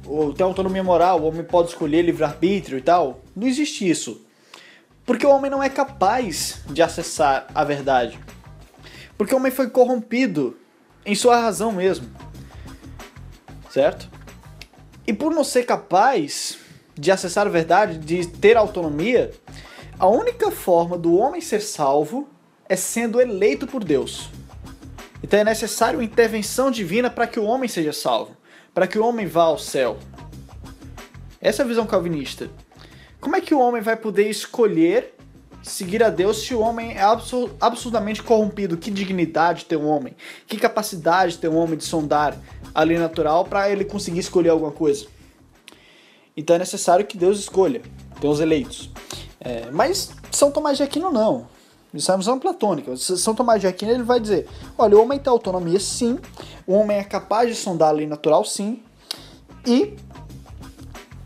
ou 0.05 0.33
tem 0.33 0.45
autonomia 0.45 0.83
moral, 0.83 1.21
o 1.21 1.25
homem 1.25 1.43
pode 1.43 1.69
escolher 1.69 2.01
livre-arbítrio 2.01 2.77
e 2.77 2.81
tal. 2.81 3.21
Não 3.35 3.47
existe 3.47 3.89
isso. 3.89 4.25
Porque 5.05 5.25
o 5.25 5.29
homem 5.29 5.49
não 5.49 5.61
é 5.61 5.69
capaz 5.69 6.61
de 6.67 6.81
acessar 6.81 7.47
a 7.53 7.63
verdade. 7.63 8.19
Porque 9.17 9.33
o 9.33 9.37
homem 9.37 9.51
foi 9.51 9.69
corrompido 9.69 10.57
em 11.05 11.15
sua 11.15 11.39
razão 11.39 11.71
mesmo. 11.71 12.09
Certo? 13.69 14.09
E 15.05 15.13
por 15.13 15.33
não 15.33 15.43
ser 15.43 15.63
capaz 15.63 16.59
de 16.95 17.11
acessar 17.11 17.47
a 17.47 17.49
verdade, 17.49 17.97
de 17.97 18.27
ter 18.27 18.57
autonomia, 18.57 19.31
a 19.97 20.07
única 20.07 20.51
forma 20.51 20.97
do 20.97 21.15
homem 21.15 21.41
ser 21.41 21.61
salvo 21.61 22.29
é 22.67 22.75
sendo 22.75 23.19
eleito 23.19 23.65
por 23.65 23.83
Deus. 23.83 24.29
Então 25.23 25.39
é 25.39 25.43
necessário 25.43 26.01
intervenção 26.01 26.69
divina 26.69 27.09
para 27.09 27.27
que 27.27 27.39
o 27.39 27.43
homem 27.43 27.67
seja 27.67 27.91
salvo, 27.91 28.37
para 28.79 28.87
que 28.87 28.97
o 28.97 29.05
homem 29.05 29.27
vá 29.27 29.43
ao 29.43 29.57
céu. 29.59 29.97
Essa 31.41 31.63
é 31.63 31.65
a 31.65 31.67
visão 31.67 31.85
calvinista. 31.85 32.49
Como 33.19 33.35
é 33.35 33.41
que 33.41 33.53
o 33.53 33.59
homem 33.59 33.81
vai 33.81 33.97
poder 33.97 34.29
escolher 34.29 35.15
seguir 35.61 36.01
a 36.01 36.09
Deus 36.09 36.43
se 36.43 36.55
o 36.55 36.61
homem 36.61 36.93
é 36.93 37.01
absurdamente 37.59 38.23
corrompido? 38.23 38.77
Que 38.77 38.89
dignidade 38.89 39.65
tem 39.65 39.77
um 39.77 39.85
homem? 39.85 40.15
Que 40.47 40.55
capacidade 40.55 41.39
tem 41.39 41.49
um 41.49 41.57
homem 41.57 41.77
de 41.77 41.83
sondar 41.83 42.37
a 42.73 42.81
lei 42.81 42.97
natural 42.97 43.43
para 43.43 43.69
ele 43.69 43.83
conseguir 43.83 44.19
escolher 44.19 44.47
alguma 44.47 44.71
coisa. 44.71 45.07
Então 46.37 46.55
é 46.55 46.59
necessário 46.59 47.05
que 47.05 47.17
Deus 47.17 47.37
escolha, 47.37 47.81
tem 48.21 48.29
os 48.29 48.39
eleitos. 48.39 48.89
É, 49.41 49.69
mas 49.73 50.11
São 50.31 50.51
Tomás 50.51 50.77
de 50.77 50.83
Aquino 50.83 51.11
não. 51.11 51.49
Isso 51.93 52.11
é 52.11 52.13
uma 52.13 52.19
visão 52.19 52.39
platônica. 52.39 52.95
São 52.97 53.33
Tomás 53.33 53.61
de 53.61 53.67
Aquino 53.67 53.91
ele 53.91 54.03
vai 54.03 54.19
dizer: 54.19 54.47
olha, 54.77 54.97
o 54.97 55.01
homem 55.01 55.17
tem 55.17 55.31
autonomia 55.31 55.79
sim, 55.79 56.19
o 56.67 56.73
homem 56.73 56.97
é 56.97 57.03
capaz 57.03 57.49
de 57.49 57.55
sondar 57.55 57.89
a 57.89 57.91
lei 57.91 58.05
natural 58.05 58.45
sim, 58.45 58.83
e 59.65 59.95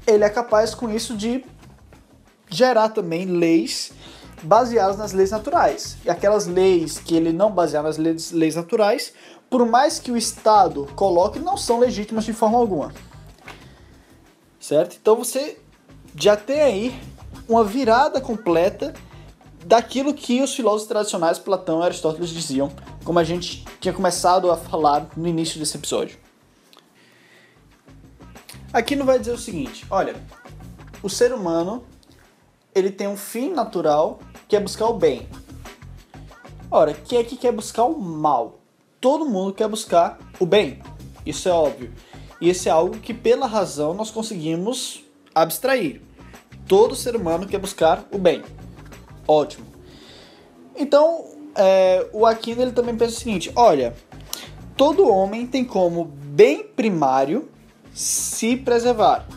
ele 0.08 0.23
é 0.23 0.30
capaz 0.30 0.73
com 0.73 0.89
isso 0.89 1.15
de 1.15 1.43
gerar 2.49 2.89
também 2.89 3.26
leis 3.26 3.91
baseadas 4.41 4.97
nas 4.97 5.13
leis 5.13 5.32
naturais. 5.32 5.97
E 6.06 6.10
aquelas 6.10 6.45
leis 6.45 6.97
que 6.97 7.15
ele 7.15 7.32
não 7.32 7.52
basear 7.52 7.84
nas 7.84 7.97
leis, 7.97 8.32
leis 8.32 8.56
naturais, 8.56 9.13
por 9.49 9.65
mais 9.65 9.99
que 9.99 10.12
o 10.12 10.17
Estado 10.17 10.88
coloque, 10.95 11.39
não 11.39 11.58
são 11.58 11.80
legítimas 11.80 12.26
de 12.26 12.34
forma 12.34 12.58
alguma. 12.58 12.93
Certo? 14.60 14.97
Então 15.02 15.15
você 15.15 15.58
já 16.15 16.36
tem 16.36 16.62
aí 16.62 17.02
uma 17.47 17.63
virada 17.63 18.21
completa 18.21 18.93
daquilo 19.65 20.13
que 20.13 20.41
os 20.41 20.54
filósofos 20.56 20.88
tradicionais, 20.88 21.39
Platão 21.39 21.82
e 21.82 21.86
Aristóteles, 21.86 22.30
diziam, 22.30 22.71
como 23.04 23.19
a 23.19 23.23
gente 23.23 23.65
tinha 23.80 23.93
começado 23.93 24.52
a 24.52 24.58
falar 24.58 25.10
no 25.15 25.28
início 25.28 25.60
desse 25.60 25.78
episódio. 25.78 26.17
Aqui 28.71 28.95
não 28.95 29.06
vai 29.06 29.19
dizer 29.19 29.32
o 29.32 29.38
seguinte: 29.38 29.86
olha, 29.89 30.15
o 31.02 31.10
ser 31.10 31.34
humano 31.34 31.84
ele 32.73 32.91
tem 32.91 33.08
um 33.08 33.17
fim 33.17 33.52
natural 33.52 34.19
que 34.47 34.56
é 34.56 34.60
buscar 34.60 34.88
o 34.88 34.93
bem. 34.93 35.28
Ora, 36.71 36.93
quem 36.93 37.19
é 37.19 37.23
que 37.23 37.38
quer 37.38 37.52
buscar 37.52 37.84
o 37.84 37.99
mal? 37.99 38.63
todo 39.04 39.26
mundo 39.26 39.52
quer 39.52 39.67
buscar 39.67 40.17
o 40.39 40.45
bem. 40.45 40.80
Isso 41.26 41.49
é 41.49 41.52
óbvio. 41.52 41.91
E 42.39 42.49
esse 42.49 42.69
é 42.69 42.71
algo 42.71 42.99
que, 42.99 43.13
pela 43.13 43.45
razão, 43.45 43.93
nós 43.93 44.10
conseguimos 44.10 45.04
abstrair. 45.36 46.02
Todo 46.69 46.95
ser 46.95 47.13
humano 47.13 47.45
quer 47.45 47.60
buscar 47.60 48.08
o 48.13 48.17
bem. 48.17 48.41
Ótimo. 49.28 49.66
Então, 50.76 51.26
é, 51.56 52.08
o 52.12 52.26
Aquino 52.26 52.62
ele 52.62 52.72
também 52.72 52.96
pensa 52.96 53.16
o 53.16 53.20
seguinte: 53.20 53.52
olha, 53.56 53.96
todo 54.76 55.08
homem 55.08 55.46
tem 55.46 55.64
como 55.64 56.06
bem 56.06 56.64
primário 56.64 57.50
se 57.94 58.58
preservar. 58.58 59.28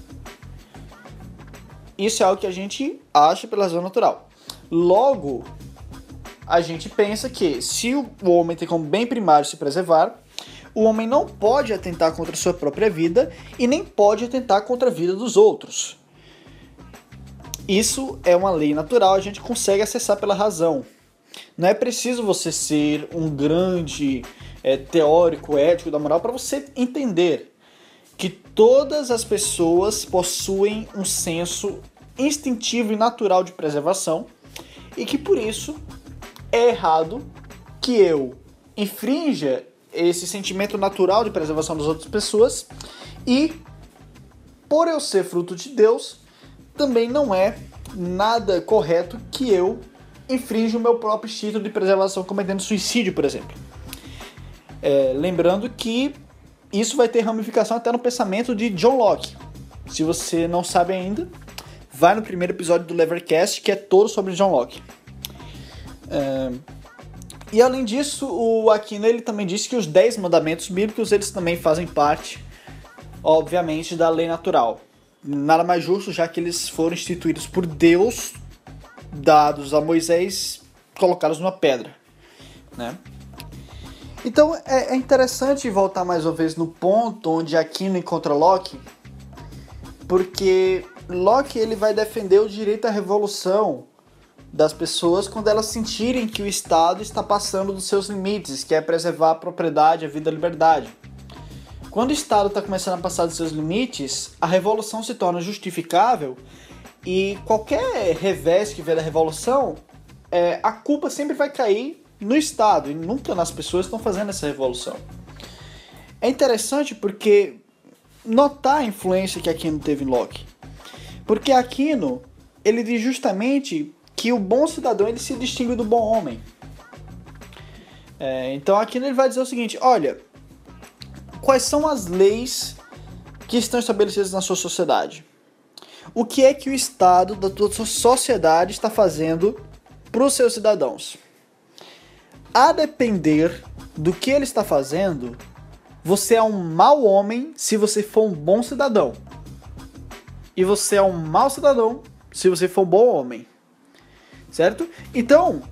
Isso 1.98 2.22
é 2.22 2.26
algo 2.26 2.40
que 2.40 2.46
a 2.46 2.52
gente 2.52 3.00
acha 3.12 3.46
pela 3.46 3.64
razão 3.64 3.82
natural. 3.82 4.28
Logo, 4.70 5.44
a 6.46 6.60
gente 6.60 6.88
pensa 6.88 7.28
que 7.30 7.62
se 7.62 7.94
o 7.94 8.06
homem 8.24 8.56
tem 8.56 8.68
como 8.68 8.84
bem 8.84 9.06
primário 9.06 9.46
se 9.46 9.56
preservar, 9.56 10.18
o 10.74 10.82
homem 10.82 11.06
não 11.06 11.26
pode 11.26 11.72
atentar 11.72 12.14
contra 12.14 12.34
a 12.34 12.36
sua 12.36 12.52
própria 12.52 12.90
vida 12.90 13.32
e 13.58 13.66
nem 13.66 13.82
pode 13.82 14.24
atentar 14.24 14.62
contra 14.62 14.90
a 14.90 14.92
vida 14.92 15.14
dos 15.14 15.36
outros. 15.36 15.95
Isso 17.68 18.18
é 18.24 18.36
uma 18.36 18.50
lei 18.50 18.74
natural, 18.74 19.14
a 19.14 19.20
gente 19.20 19.40
consegue 19.40 19.82
acessar 19.82 20.16
pela 20.18 20.34
razão. 20.34 20.84
Não 21.56 21.68
é 21.68 21.74
preciso 21.74 22.22
você 22.22 22.52
ser 22.52 23.08
um 23.12 23.28
grande 23.28 24.22
é, 24.62 24.76
teórico 24.76 25.58
ético 25.58 25.90
da 25.90 25.98
moral 25.98 26.20
para 26.20 26.32
você 26.32 26.66
entender 26.76 27.54
que 28.16 28.30
todas 28.30 29.10
as 29.10 29.24
pessoas 29.24 30.04
possuem 30.04 30.88
um 30.94 31.04
senso 31.04 31.80
instintivo 32.18 32.92
e 32.92 32.96
natural 32.96 33.44
de 33.44 33.52
preservação 33.52 34.26
e 34.96 35.04
que 35.04 35.18
por 35.18 35.36
isso 35.36 35.76
é 36.50 36.68
errado 36.68 37.22
que 37.80 37.96
eu 37.96 38.34
infrinja 38.76 39.64
esse 39.92 40.26
sentimento 40.26 40.78
natural 40.78 41.24
de 41.24 41.30
preservação 41.30 41.76
das 41.76 41.86
outras 41.86 42.08
pessoas 42.08 42.66
e 43.26 43.52
por 44.68 44.88
eu 44.88 45.00
ser 45.00 45.24
fruto 45.24 45.54
de 45.54 45.70
Deus, 45.70 46.18
também 46.76 47.08
não 47.08 47.34
é 47.34 47.56
nada 47.94 48.60
correto 48.60 49.18
que 49.30 49.50
eu 49.50 49.80
infrinja 50.28 50.76
o 50.76 50.80
meu 50.80 50.96
próprio 50.96 51.28
instinto 51.28 51.60
de 51.60 51.70
preservação 51.70 52.24
cometendo 52.24 52.60
suicídio, 52.60 53.12
por 53.12 53.24
exemplo. 53.24 53.56
É, 54.82 55.12
lembrando 55.14 55.70
que 55.70 56.14
isso 56.72 56.96
vai 56.96 57.08
ter 57.08 57.20
ramificação 57.20 57.76
até 57.76 57.90
no 57.90 57.98
pensamento 57.98 58.54
de 58.54 58.70
John 58.70 58.96
Locke. 58.96 59.36
Se 59.88 60.02
você 60.02 60.48
não 60.48 60.64
sabe 60.64 60.92
ainda, 60.92 61.28
vai 61.92 62.14
no 62.14 62.22
primeiro 62.22 62.52
episódio 62.52 62.86
do 62.86 62.94
Levercast, 62.94 63.60
que 63.60 63.70
é 63.70 63.76
todo 63.76 64.08
sobre 64.08 64.34
John 64.34 64.50
Locke. 64.50 64.82
É... 66.10 66.52
E 67.52 67.62
além 67.62 67.84
disso, 67.84 68.28
o 68.28 68.70
Aquino 68.70 69.06
ele 69.06 69.22
também 69.22 69.46
disse 69.46 69.68
que 69.68 69.76
os 69.76 69.86
10 69.86 70.18
mandamentos 70.18 70.68
bíblicos 70.68 71.12
eles 71.12 71.30
também 71.30 71.56
fazem 71.56 71.86
parte, 71.86 72.44
obviamente, 73.22 73.94
da 73.94 74.08
lei 74.08 74.26
natural. 74.26 74.80
Nada 75.26 75.64
mais 75.64 75.82
justo, 75.82 76.12
já 76.12 76.28
que 76.28 76.38
eles 76.38 76.68
foram 76.68 76.94
instituídos 76.94 77.46
por 77.46 77.66
Deus 77.66 78.34
dados 79.12 79.74
a 79.74 79.80
Moisés 79.80 80.62
colocados 80.98 81.38
numa 81.38 81.52
pedra, 81.52 81.94
né? 82.76 82.96
Então 84.24 84.54
é, 84.64 84.92
é 84.92 84.96
interessante 84.96 85.68
voltar 85.68 86.04
mais 86.04 86.24
uma 86.24 86.32
vez 86.32 86.56
no 86.56 86.66
ponto 86.66 87.30
onde 87.30 87.56
Aquino 87.56 87.96
encontra 87.96 88.34
Locke, 88.34 88.78
porque 90.06 90.84
Locke 91.08 91.58
ele 91.58 91.76
vai 91.76 91.92
defender 91.92 92.40
o 92.40 92.48
direito 92.48 92.86
à 92.86 92.90
revolução 92.90 93.84
das 94.52 94.72
pessoas 94.72 95.28
quando 95.28 95.48
elas 95.48 95.66
sentirem 95.66 96.26
que 96.26 96.42
o 96.42 96.46
Estado 96.46 97.02
está 97.02 97.22
passando 97.22 97.72
dos 97.72 97.84
seus 97.84 98.08
limites, 98.08 98.64
que 98.64 98.74
é 98.74 98.80
preservar 98.80 99.32
a 99.32 99.34
propriedade, 99.34 100.04
a 100.04 100.08
vida, 100.08 100.30
a 100.30 100.32
liberdade. 100.32 100.88
Quando 101.96 102.10
o 102.10 102.12
Estado 102.12 102.48
está 102.48 102.60
começando 102.60 102.98
a 102.98 103.00
passar 103.00 103.24
dos 103.24 103.36
seus 103.36 103.52
limites, 103.52 104.32
a 104.38 104.46
revolução 104.46 105.02
se 105.02 105.14
torna 105.14 105.40
justificável 105.40 106.36
e 107.06 107.38
qualquer 107.46 108.14
revés 108.14 108.74
que 108.74 108.82
vier 108.82 108.96
da 108.96 109.00
revolução, 109.00 109.76
é, 110.30 110.60
a 110.62 110.72
culpa 110.72 111.08
sempre 111.08 111.34
vai 111.34 111.48
cair 111.48 112.04
no 112.20 112.36
Estado 112.36 112.90
e 112.90 112.94
nunca 112.94 113.34
nas 113.34 113.50
pessoas 113.50 113.86
que 113.86 113.94
estão 113.94 113.98
fazendo 113.98 114.28
essa 114.28 114.46
revolução. 114.46 114.94
É 116.20 116.28
interessante 116.28 116.94
porque 116.94 117.60
notar 118.22 118.80
a 118.80 118.84
influência 118.84 119.40
que 119.40 119.48
Aquino 119.48 119.78
teve 119.78 120.04
em 120.04 120.06
Locke. 120.06 120.44
Porque 121.24 121.50
Aquino, 121.50 122.20
ele 122.62 122.82
diz 122.82 123.00
justamente 123.00 123.90
que 124.14 124.34
o 124.34 124.38
bom 124.38 124.66
cidadão 124.66 125.08
ele 125.08 125.18
se 125.18 125.32
distingue 125.36 125.74
do 125.74 125.82
bom 125.82 126.02
homem. 126.02 126.42
É, 128.20 128.52
então 128.52 128.76
Aquino 128.76 129.06
ele 129.06 129.14
vai 129.14 129.30
dizer 129.30 129.40
o 129.40 129.46
seguinte: 129.46 129.78
olha, 129.80 130.25
quais 131.40 131.62
são 131.62 131.86
as 131.86 132.06
leis 132.06 132.76
que 133.46 133.56
estão 133.56 133.78
estabelecidas 133.80 134.32
na 134.32 134.40
sua 134.40 134.56
sociedade? 134.56 135.24
O 136.14 136.24
que 136.24 136.44
é 136.44 136.54
que 136.54 136.70
o 136.70 136.72
Estado 136.72 137.34
da 137.34 137.50
sua 137.70 137.86
sociedade 137.86 138.72
está 138.72 138.88
fazendo 138.88 139.60
para 140.10 140.24
os 140.24 140.34
seus 140.34 140.54
cidadãos? 140.54 141.16
A 142.54 142.72
depender 142.72 143.62
do 143.96 144.12
que 144.12 144.30
ele 144.30 144.44
está 144.44 144.64
fazendo, 144.64 145.36
você 146.02 146.36
é 146.36 146.42
um 146.42 146.52
mau 146.52 147.04
homem 147.04 147.52
se 147.56 147.76
você 147.76 148.02
for 148.02 148.24
um 148.24 148.32
bom 148.32 148.62
cidadão. 148.62 149.12
E 150.56 150.64
você 150.64 150.96
é 150.96 151.02
um 151.02 151.12
mau 151.12 151.50
cidadão 151.50 152.02
se 152.32 152.48
você 152.48 152.66
for 152.68 152.82
um 152.82 152.86
bom 152.86 153.08
homem 153.08 153.46
certo? 154.56 154.88
Então, 155.14 155.62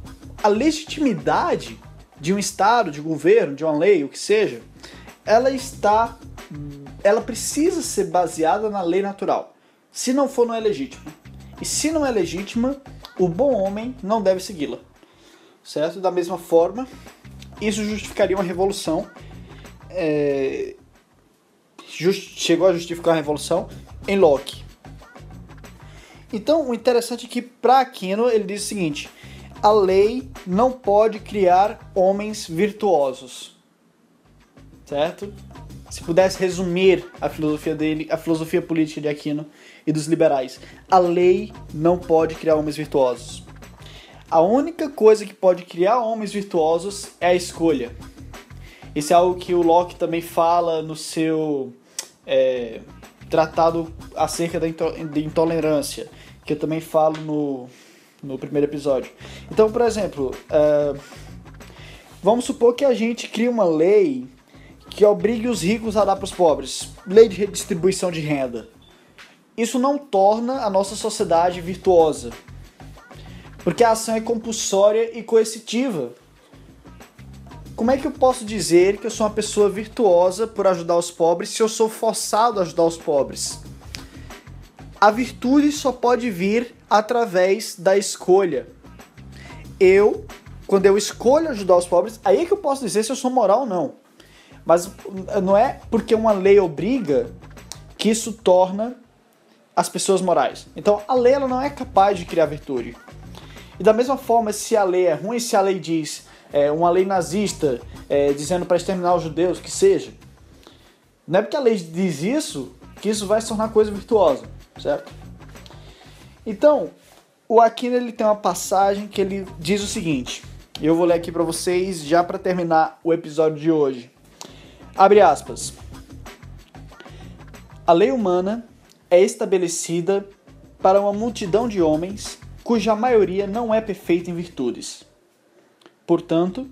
a 0.43 0.49
legitimidade 0.49 1.81
de 2.21 2.35
um 2.35 2.39
Estado, 2.39 2.91
de 2.91 3.01
governo, 3.01 3.57
de 3.57 3.65
uma 3.65 3.77
lei, 3.77 4.05
o 4.05 4.09
que 4.11 4.19
seja, 4.19 4.61
ela 5.25 5.51
está. 5.51 6.17
Ela 7.03 7.21
precisa 7.21 7.83
ser 7.83 8.05
baseada 8.05 8.71
na 8.71 8.83
lei 8.83 9.03
natural. 9.03 9.55
Se 9.91 10.13
não 10.13 10.29
for, 10.29 10.47
não 10.47 10.55
é 10.55 10.61
legítima. 10.61 11.05
E 11.61 11.65
se 11.65 11.91
não 11.91 12.05
é 12.05 12.11
legítima, 12.11 12.77
o 13.19 13.29
bom 13.29 13.55
homem 13.55 13.95
não 14.03 14.21
deve 14.21 14.41
segui-la. 14.41 14.79
Certo? 15.63 16.01
Da 16.01 16.11
mesma 16.11 16.37
forma, 16.37 16.87
isso 17.61 17.85
justificaria 17.85 18.37
uma 18.37 18.43
revolução. 18.43 19.09
É... 19.91 20.75
Just... 21.87 22.39
Chegou 22.39 22.67
a 22.67 22.73
justificar 22.73 23.15
a 23.15 23.17
revolução 23.17 23.69
em 24.09 24.19
Locke. 24.19 24.65
Então, 26.33 26.69
o 26.69 26.75
interessante 26.75 27.27
é 27.27 27.29
que 27.29 27.41
para 27.41 27.81
Aquino 27.81 28.29
ele 28.29 28.45
diz 28.45 28.65
o 28.65 28.67
seguinte: 28.67 29.09
a 29.63 29.71
lei 29.71 30.29
não 30.47 30.73
pode 30.73 31.21
criar 31.21 31.91
homens 31.95 32.47
virtuosos. 32.47 33.54
Certo? 34.85 35.33
Se 35.91 36.03
pudesse 36.03 36.39
resumir 36.39 37.05
a 37.21 37.29
filosofia 37.29 37.75
dele, 37.75 38.09
a 38.11 38.17
filosofia 38.17 38.61
política 38.61 39.01
de 39.01 39.09
Aquino 39.09 39.47
e 39.87 39.93
dos 39.93 40.07
liberais, 40.07 40.59
a 40.91 40.99
lei 40.99 41.53
não 41.73 41.99
pode 41.99 42.35
criar 42.35 42.57
homens 42.57 42.77
virtuosos. 42.77 43.45
A 44.31 44.41
única 44.41 44.89
coisa 44.89 45.25
que 45.25 45.33
pode 45.33 45.65
criar 45.65 46.01
homens 46.01 46.33
virtuosos 46.33 47.11
é 47.21 47.29
a 47.29 47.35
escolha. 47.35 47.95
Isso 48.95 49.13
é 49.13 49.17
algo 49.17 49.39
que 49.39 49.55
o 49.55 49.63
Locke 49.63 49.97
também 49.97 50.21
fala 50.21 50.83
no 50.83 50.97
seu 50.97 51.73
é, 52.27 52.81
tratado 53.31 53.93
acerca 54.17 54.59
da 54.59 54.69
intolerância 55.21 56.09
que 56.45 56.53
eu 56.53 56.59
também 56.59 56.81
falo 56.81 57.17
no, 57.19 57.69
no 58.23 58.39
primeiro 58.39 58.67
episódio. 58.67 59.11
Então, 59.51 59.71
por 59.73 59.83
exemplo, 59.83 60.35
uh, 60.51 60.99
vamos 62.23 62.45
supor 62.45 62.75
que 62.75 62.85
a 62.85 62.95
gente 62.95 63.29
cria 63.29 63.51
uma 63.51 63.65
lei 63.65 64.27
que 64.95 65.05
obrigue 65.05 65.49
os 65.49 65.63
ricos 65.63 65.97
a 65.97 66.05
dar 66.05 66.15
para 66.15 66.25
os 66.25 66.31
pobres, 66.31 66.91
lei 67.05 67.29
de 67.29 67.37
redistribuição 67.37 68.13
de 68.13 68.21
renda. 68.21 68.69
Isso 69.57 69.77
não 69.77 69.99
torna 69.99 70.65
a 70.65 70.71
nossa 70.71 70.95
sociedade 70.95 71.61
virtuosa, 71.61 72.31
porque 73.65 73.83
a 73.83 73.91
ação 73.91 74.15
é 74.15 74.21
compulsória 74.21 75.19
e 75.19 75.23
coercitiva. 75.23 76.13
Como 77.75 77.91
é 77.91 77.97
que 77.97 78.07
eu 78.07 78.13
posso 78.13 78.45
dizer 78.45 78.99
que 78.99 79.07
eu 79.07 79.11
sou 79.11 79.27
uma 79.27 79.33
pessoa 79.33 79.69
virtuosa 79.69 80.47
por 80.47 80.65
ajudar 80.69 80.97
os 80.97 81.11
pobres 81.11 81.51
se 81.51 81.61
eu 81.61 81.69
sou 81.69 81.89
forçado 81.89 82.61
a 82.61 82.63
ajudar 82.63 82.85
os 82.85 82.97
pobres? 82.97 83.59
A 85.01 85.11
virtude 85.11 85.73
só 85.73 85.91
pode 85.91 86.31
vir 86.31 86.73
através 86.89 87.75
da 87.77 87.99
escolha. 87.99 88.69
Eu, 89.81 90.25
quando 90.69 90.87
eu 90.87 90.97
escolho 90.97 91.49
ajudar 91.49 91.77
os 91.79 91.87
pobres, 91.87 92.21
aí 92.25 92.43
é 92.43 92.45
que 92.45 92.53
eu 92.53 92.59
posso 92.59 92.85
dizer 92.85 93.03
se 93.03 93.11
eu 93.11 93.17
sou 93.17 93.31
moral 93.31 93.61
ou 93.61 93.67
não. 93.67 94.04
Mas 94.65 94.91
não 95.43 95.57
é 95.57 95.81
porque 95.91 96.15
uma 96.15 96.33
lei 96.33 96.59
obriga 96.59 97.31
que 97.99 98.09
isso 98.09 98.33
torna 98.33 98.95
as 99.77 99.89
pessoas 99.89 100.21
morais. 100.21 100.67
Então 100.77 101.03
a 101.07 101.15
lei 101.15 101.35
ela 101.35 101.49
não 101.49 101.61
é 101.61 101.71
capaz 101.71 102.19
de 102.19 102.25
criar 102.25 102.47
virtude. 102.47 102.97
E 103.79 103.83
da 103.83 103.93
mesma 103.93 104.17
forma, 104.17 104.53
se 104.53 104.77
a 104.77 104.85
lei 104.85 105.07
é 105.07 105.15
ruim, 105.15 105.39
se 105.39 105.57
a 105.57 105.61
lei 105.61 105.79
diz 105.79 106.27
é, 106.53 106.71
uma 106.71 106.89
lei 106.91 107.05
nazista 107.05 107.81
é, 108.09 108.33
dizendo 108.33 108.65
para 108.65 108.77
exterminar 108.77 109.15
os 109.15 109.23
judeus, 109.23 109.59
que 109.59 109.71
seja, 109.71 110.13
não 111.27 111.41
é 111.41 111.43
porque 111.43 111.57
a 111.57 111.61
lei 111.61 111.75
diz 111.77 112.23
isso 112.23 112.73
que 113.01 113.09
isso 113.09 113.27
vai 113.27 113.41
se 113.41 113.49
tornar 113.49 113.71
coisa 113.71 113.91
virtuosa 113.91 114.55
certo? 114.81 115.13
Então, 116.45 116.91
o 117.49 117.61
Aquino 117.61 117.97
ele 117.97 118.13
tem 118.13 118.27
uma 118.27 118.37
passagem 118.37 119.07
que 119.07 119.21
ele 119.21 119.47
diz 119.59 119.83
o 119.83 119.87
seguinte. 119.87 120.43
Eu 120.81 120.95
vou 120.95 121.07
ler 121.07 121.15
aqui 121.15 121.31
para 121.31 121.43
vocês 121.43 122.03
já 122.03 122.23
para 122.23 122.39
terminar 122.39 122.99
o 123.03 123.13
episódio 123.13 123.59
de 123.59 123.71
hoje. 123.71 124.11
Abre 124.97 125.21
aspas. 125.21 125.73
A 127.87 127.93
lei 127.93 128.11
humana 128.11 128.67
é 129.11 129.21
estabelecida 129.21 130.29
para 130.81 131.01
uma 131.01 131.13
multidão 131.13 131.69
de 131.69 131.83
homens 131.83 132.39
cuja 132.63 132.95
maioria 132.95 133.47
não 133.47 133.75
é 133.75 133.81
perfeita 133.81 134.31
em 134.31 134.35
virtudes. 134.35 135.05
Portanto, 136.07 136.69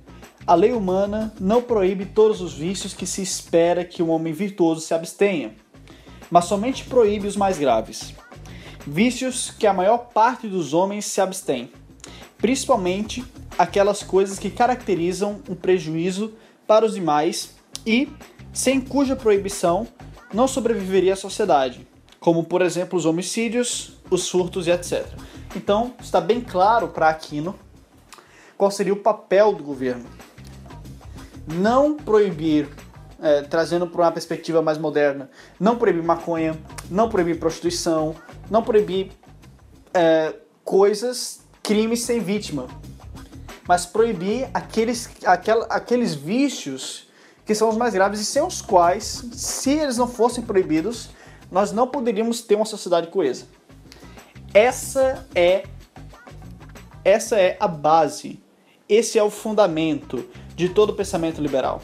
a 0.47 0.55
lei 0.55 0.73
humana 0.73 1.33
não 1.39 1.63
proíbe 1.63 2.07
todos 2.07 2.41
os 2.41 2.55
vícios 2.55 2.95
que 2.95 3.07
se 3.07 3.23
espera 3.23 3.85
que 3.85 4.03
um 4.03 4.11
homem 4.11 4.33
virtuoso 4.33 4.81
se 4.81 4.95
abstenha 4.95 5.55
mas 6.33 6.47
somente 6.47 6.85
proíbe 6.85 7.27
os 7.27 7.37
mais 7.37 7.59
graves. 7.59 8.15
Vícios 8.87 9.51
que 9.51 9.67
a 9.67 9.75
maior 9.75 9.99
parte 9.99 10.49
dos 10.49 10.73
homens 10.73 11.05
se 11.05 11.21
abstém, 11.21 11.71
principalmente 12.39 13.23
aquelas 13.59 14.03
coisas 14.03 14.39
que 14.39 14.49
caracterizam 14.49 15.43
um 15.47 15.55
prejuízo 15.55 16.33
para 16.67 16.87
os 16.87 16.95
demais 16.95 17.55
e 17.87 18.09
sem 18.53 18.81
cuja 18.81 19.17
proibição 19.17 19.87
não 20.33 20.47
sobreviveria 20.47 21.13
a 21.13 21.17
sociedade, 21.17 21.87
como 22.21 22.45
por 22.45 22.63
exemplo 22.63 22.99
os 22.99 23.07
homicídios, 23.07 23.99
os 24.11 24.29
furtos 24.29 24.67
e 24.67 24.71
etc. 24.71 25.07
Então 25.55 25.95
está 26.01 26.21
bem 26.21 26.41
claro 26.41 26.89
para 26.89 27.09
Aquino 27.09 27.59
qual 28.57 28.71
seria 28.71 28.93
o 28.93 28.97
papel 28.97 29.53
do 29.53 29.65
governo. 29.65 30.05
Não 31.47 31.97
proibir 31.97 32.69
é, 33.23 33.43
trazendo 33.43 33.87
para 33.87 34.03
uma 34.03 34.13
perspectiva 34.13 34.61
mais 34.61 34.77
moderna, 34.79 35.31
não 35.59 35.77
proibir 35.77 36.03
maconha, 36.03 36.59
não 36.91 37.09
proibir 37.09 37.39
prostituição, 37.39 38.17
não 38.51 38.63
proibir 38.63 39.13
é, 39.95 40.35
coisas, 40.65 41.41
crimes 41.63 42.03
sem 42.03 42.21
vítima, 42.21 42.67
mas 43.67 43.87
proibir 43.87 44.51
aqueles, 44.53 45.09
aquel, 45.25 45.65
aqueles 45.71 46.15
vícios 46.15 47.09
que 47.53 47.59
são 47.59 47.69
os 47.69 47.77
mais 47.77 47.95
graves 47.95 48.21
e 48.21 48.25
sem 48.25 48.43
os 48.43 48.61
quais, 48.61 49.25
se 49.33 49.71
eles 49.71 49.97
não 49.97 50.09
fossem 50.09 50.43
proibidos, 50.43 51.11
nós 51.51 51.73
não 51.73 51.87
poderíamos 51.87 52.41
ter 52.41 52.55
uma 52.55 52.65
sociedade 52.65 53.09
coesa. 53.09 53.47
Essa 54.53 55.27
é 55.35 55.65
essa 57.05 57.37
é 57.37 57.57
a 57.59 57.67
base, 57.67 58.41
esse 58.89 59.19
é 59.19 59.23
o 59.23 59.31
fundamento 59.31 60.25
de 60.55 60.69
todo 60.69 60.93
pensamento 60.93 61.41
liberal 61.41 61.81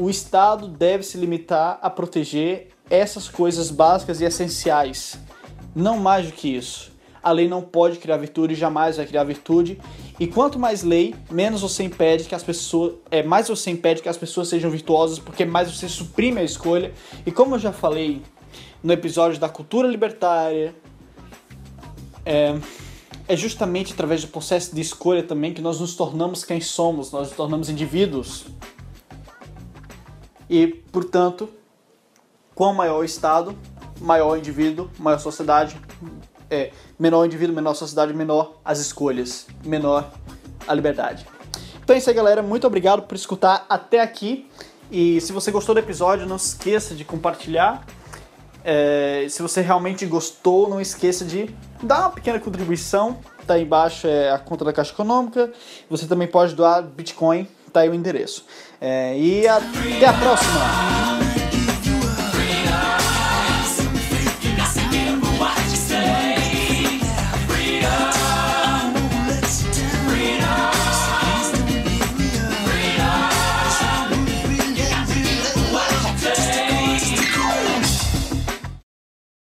o 0.00 0.08
Estado 0.08 0.66
deve 0.66 1.02
se 1.02 1.18
limitar 1.18 1.78
a 1.82 1.90
proteger 1.90 2.68
essas 2.88 3.28
coisas 3.28 3.70
básicas 3.70 4.20
e 4.20 4.24
essenciais, 4.24 5.18
não 5.74 5.98
mais 5.98 6.26
do 6.26 6.32
que 6.32 6.48
isso. 6.56 6.90
A 7.22 7.30
lei 7.32 7.46
não 7.48 7.60
pode 7.60 7.98
criar 7.98 8.16
virtude, 8.16 8.54
jamais 8.54 8.96
vai 8.96 9.04
criar 9.04 9.24
virtude. 9.24 9.78
E 10.20 10.26
quanto 10.26 10.58
mais 10.58 10.82
lei, 10.82 11.14
menos 11.30 11.62
você 11.62 11.82
impede 11.82 12.24
que 12.24 12.34
as 12.34 12.42
pessoas, 12.42 12.96
é 13.10 13.22
mais 13.22 13.48
você 13.48 13.70
impede 13.70 14.02
que 14.02 14.08
as 14.08 14.18
pessoas 14.18 14.48
sejam 14.48 14.70
virtuosas, 14.70 15.18
porque 15.18 15.46
mais 15.46 15.74
você 15.74 15.88
suprime 15.88 16.42
a 16.42 16.44
escolha. 16.44 16.92
E 17.24 17.32
como 17.32 17.54
eu 17.54 17.58
já 17.58 17.72
falei 17.72 18.20
no 18.82 18.92
episódio 18.92 19.40
da 19.40 19.48
cultura 19.48 19.88
libertária, 19.88 20.74
é, 22.26 22.54
é 23.26 23.34
justamente 23.34 23.94
através 23.94 24.20
do 24.20 24.28
processo 24.28 24.74
de 24.74 24.82
escolha 24.82 25.22
também 25.22 25.54
que 25.54 25.62
nós 25.62 25.80
nos 25.80 25.94
tornamos 25.96 26.44
quem 26.44 26.60
somos, 26.60 27.10
nós 27.10 27.28
nos 27.28 27.36
tornamos 27.36 27.70
indivíduos. 27.70 28.44
E, 30.50 30.66
portanto, 30.66 31.48
quanto 32.54 32.76
maior 32.76 32.98
o 32.98 33.04
Estado, 33.04 33.56
maior 33.98 34.32
o 34.32 34.36
indivíduo, 34.36 34.90
maior 34.98 35.16
a 35.16 35.18
sociedade, 35.18 35.80
é, 36.50 36.70
menor 36.98 37.22
o 37.22 37.26
indivíduo, 37.26 37.54
menor 37.54 37.70
a 37.70 37.74
sociedade, 37.74 38.12
menor 38.12 38.56
as 38.64 38.78
escolhas, 38.78 39.46
menor 39.64 40.10
a 40.66 40.74
liberdade. 40.74 41.26
Então 41.82 41.94
é 41.94 41.98
isso 41.98 42.10
aí, 42.10 42.14
galera. 42.14 42.42
Muito 42.42 42.66
obrigado 42.66 43.02
por 43.02 43.14
escutar 43.14 43.64
até 43.68 44.00
aqui. 44.00 44.48
E 44.90 45.20
se 45.20 45.32
você 45.32 45.50
gostou 45.50 45.74
do 45.74 45.78
episódio, 45.78 46.26
não 46.26 46.36
esqueça 46.36 46.94
de 46.94 47.04
compartilhar. 47.04 47.86
É, 48.64 49.26
se 49.28 49.40
você 49.40 49.60
realmente 49.60 50.04
gostou, 50.04 50.68
não 50.68 50.80
esqueça 50.80 51.24
de 51.24 51.54
dar 51.82 52.00
uma 52.00 52.10
pequena 52.10 52.38
contribuição. 52.38 53.18
Tá 53.46 53.54
aí 53.54 53.62
embaixo 53.62 54.06
é 54.06 54.30
a 54.30 54.38
conta 54.38 54.64
da 54.64 54.72
Caixa 54.72 54.92
Econômica. 54.92 55.52
Você 55.88 56.06
também 56.06 56.28
pode 56.28 56.54
doar 56.54 56.82
Bitcoin, 56.82 57.48
tá 57.72 57.80
aí 57.80 57.88
o 57.88 57.94
endereço. 57.94 58.44
É, 58.80 59.18
e 59.18 59.46
até 59.48 60.06
a 60.06 60.12
próxima! 60.12 61.29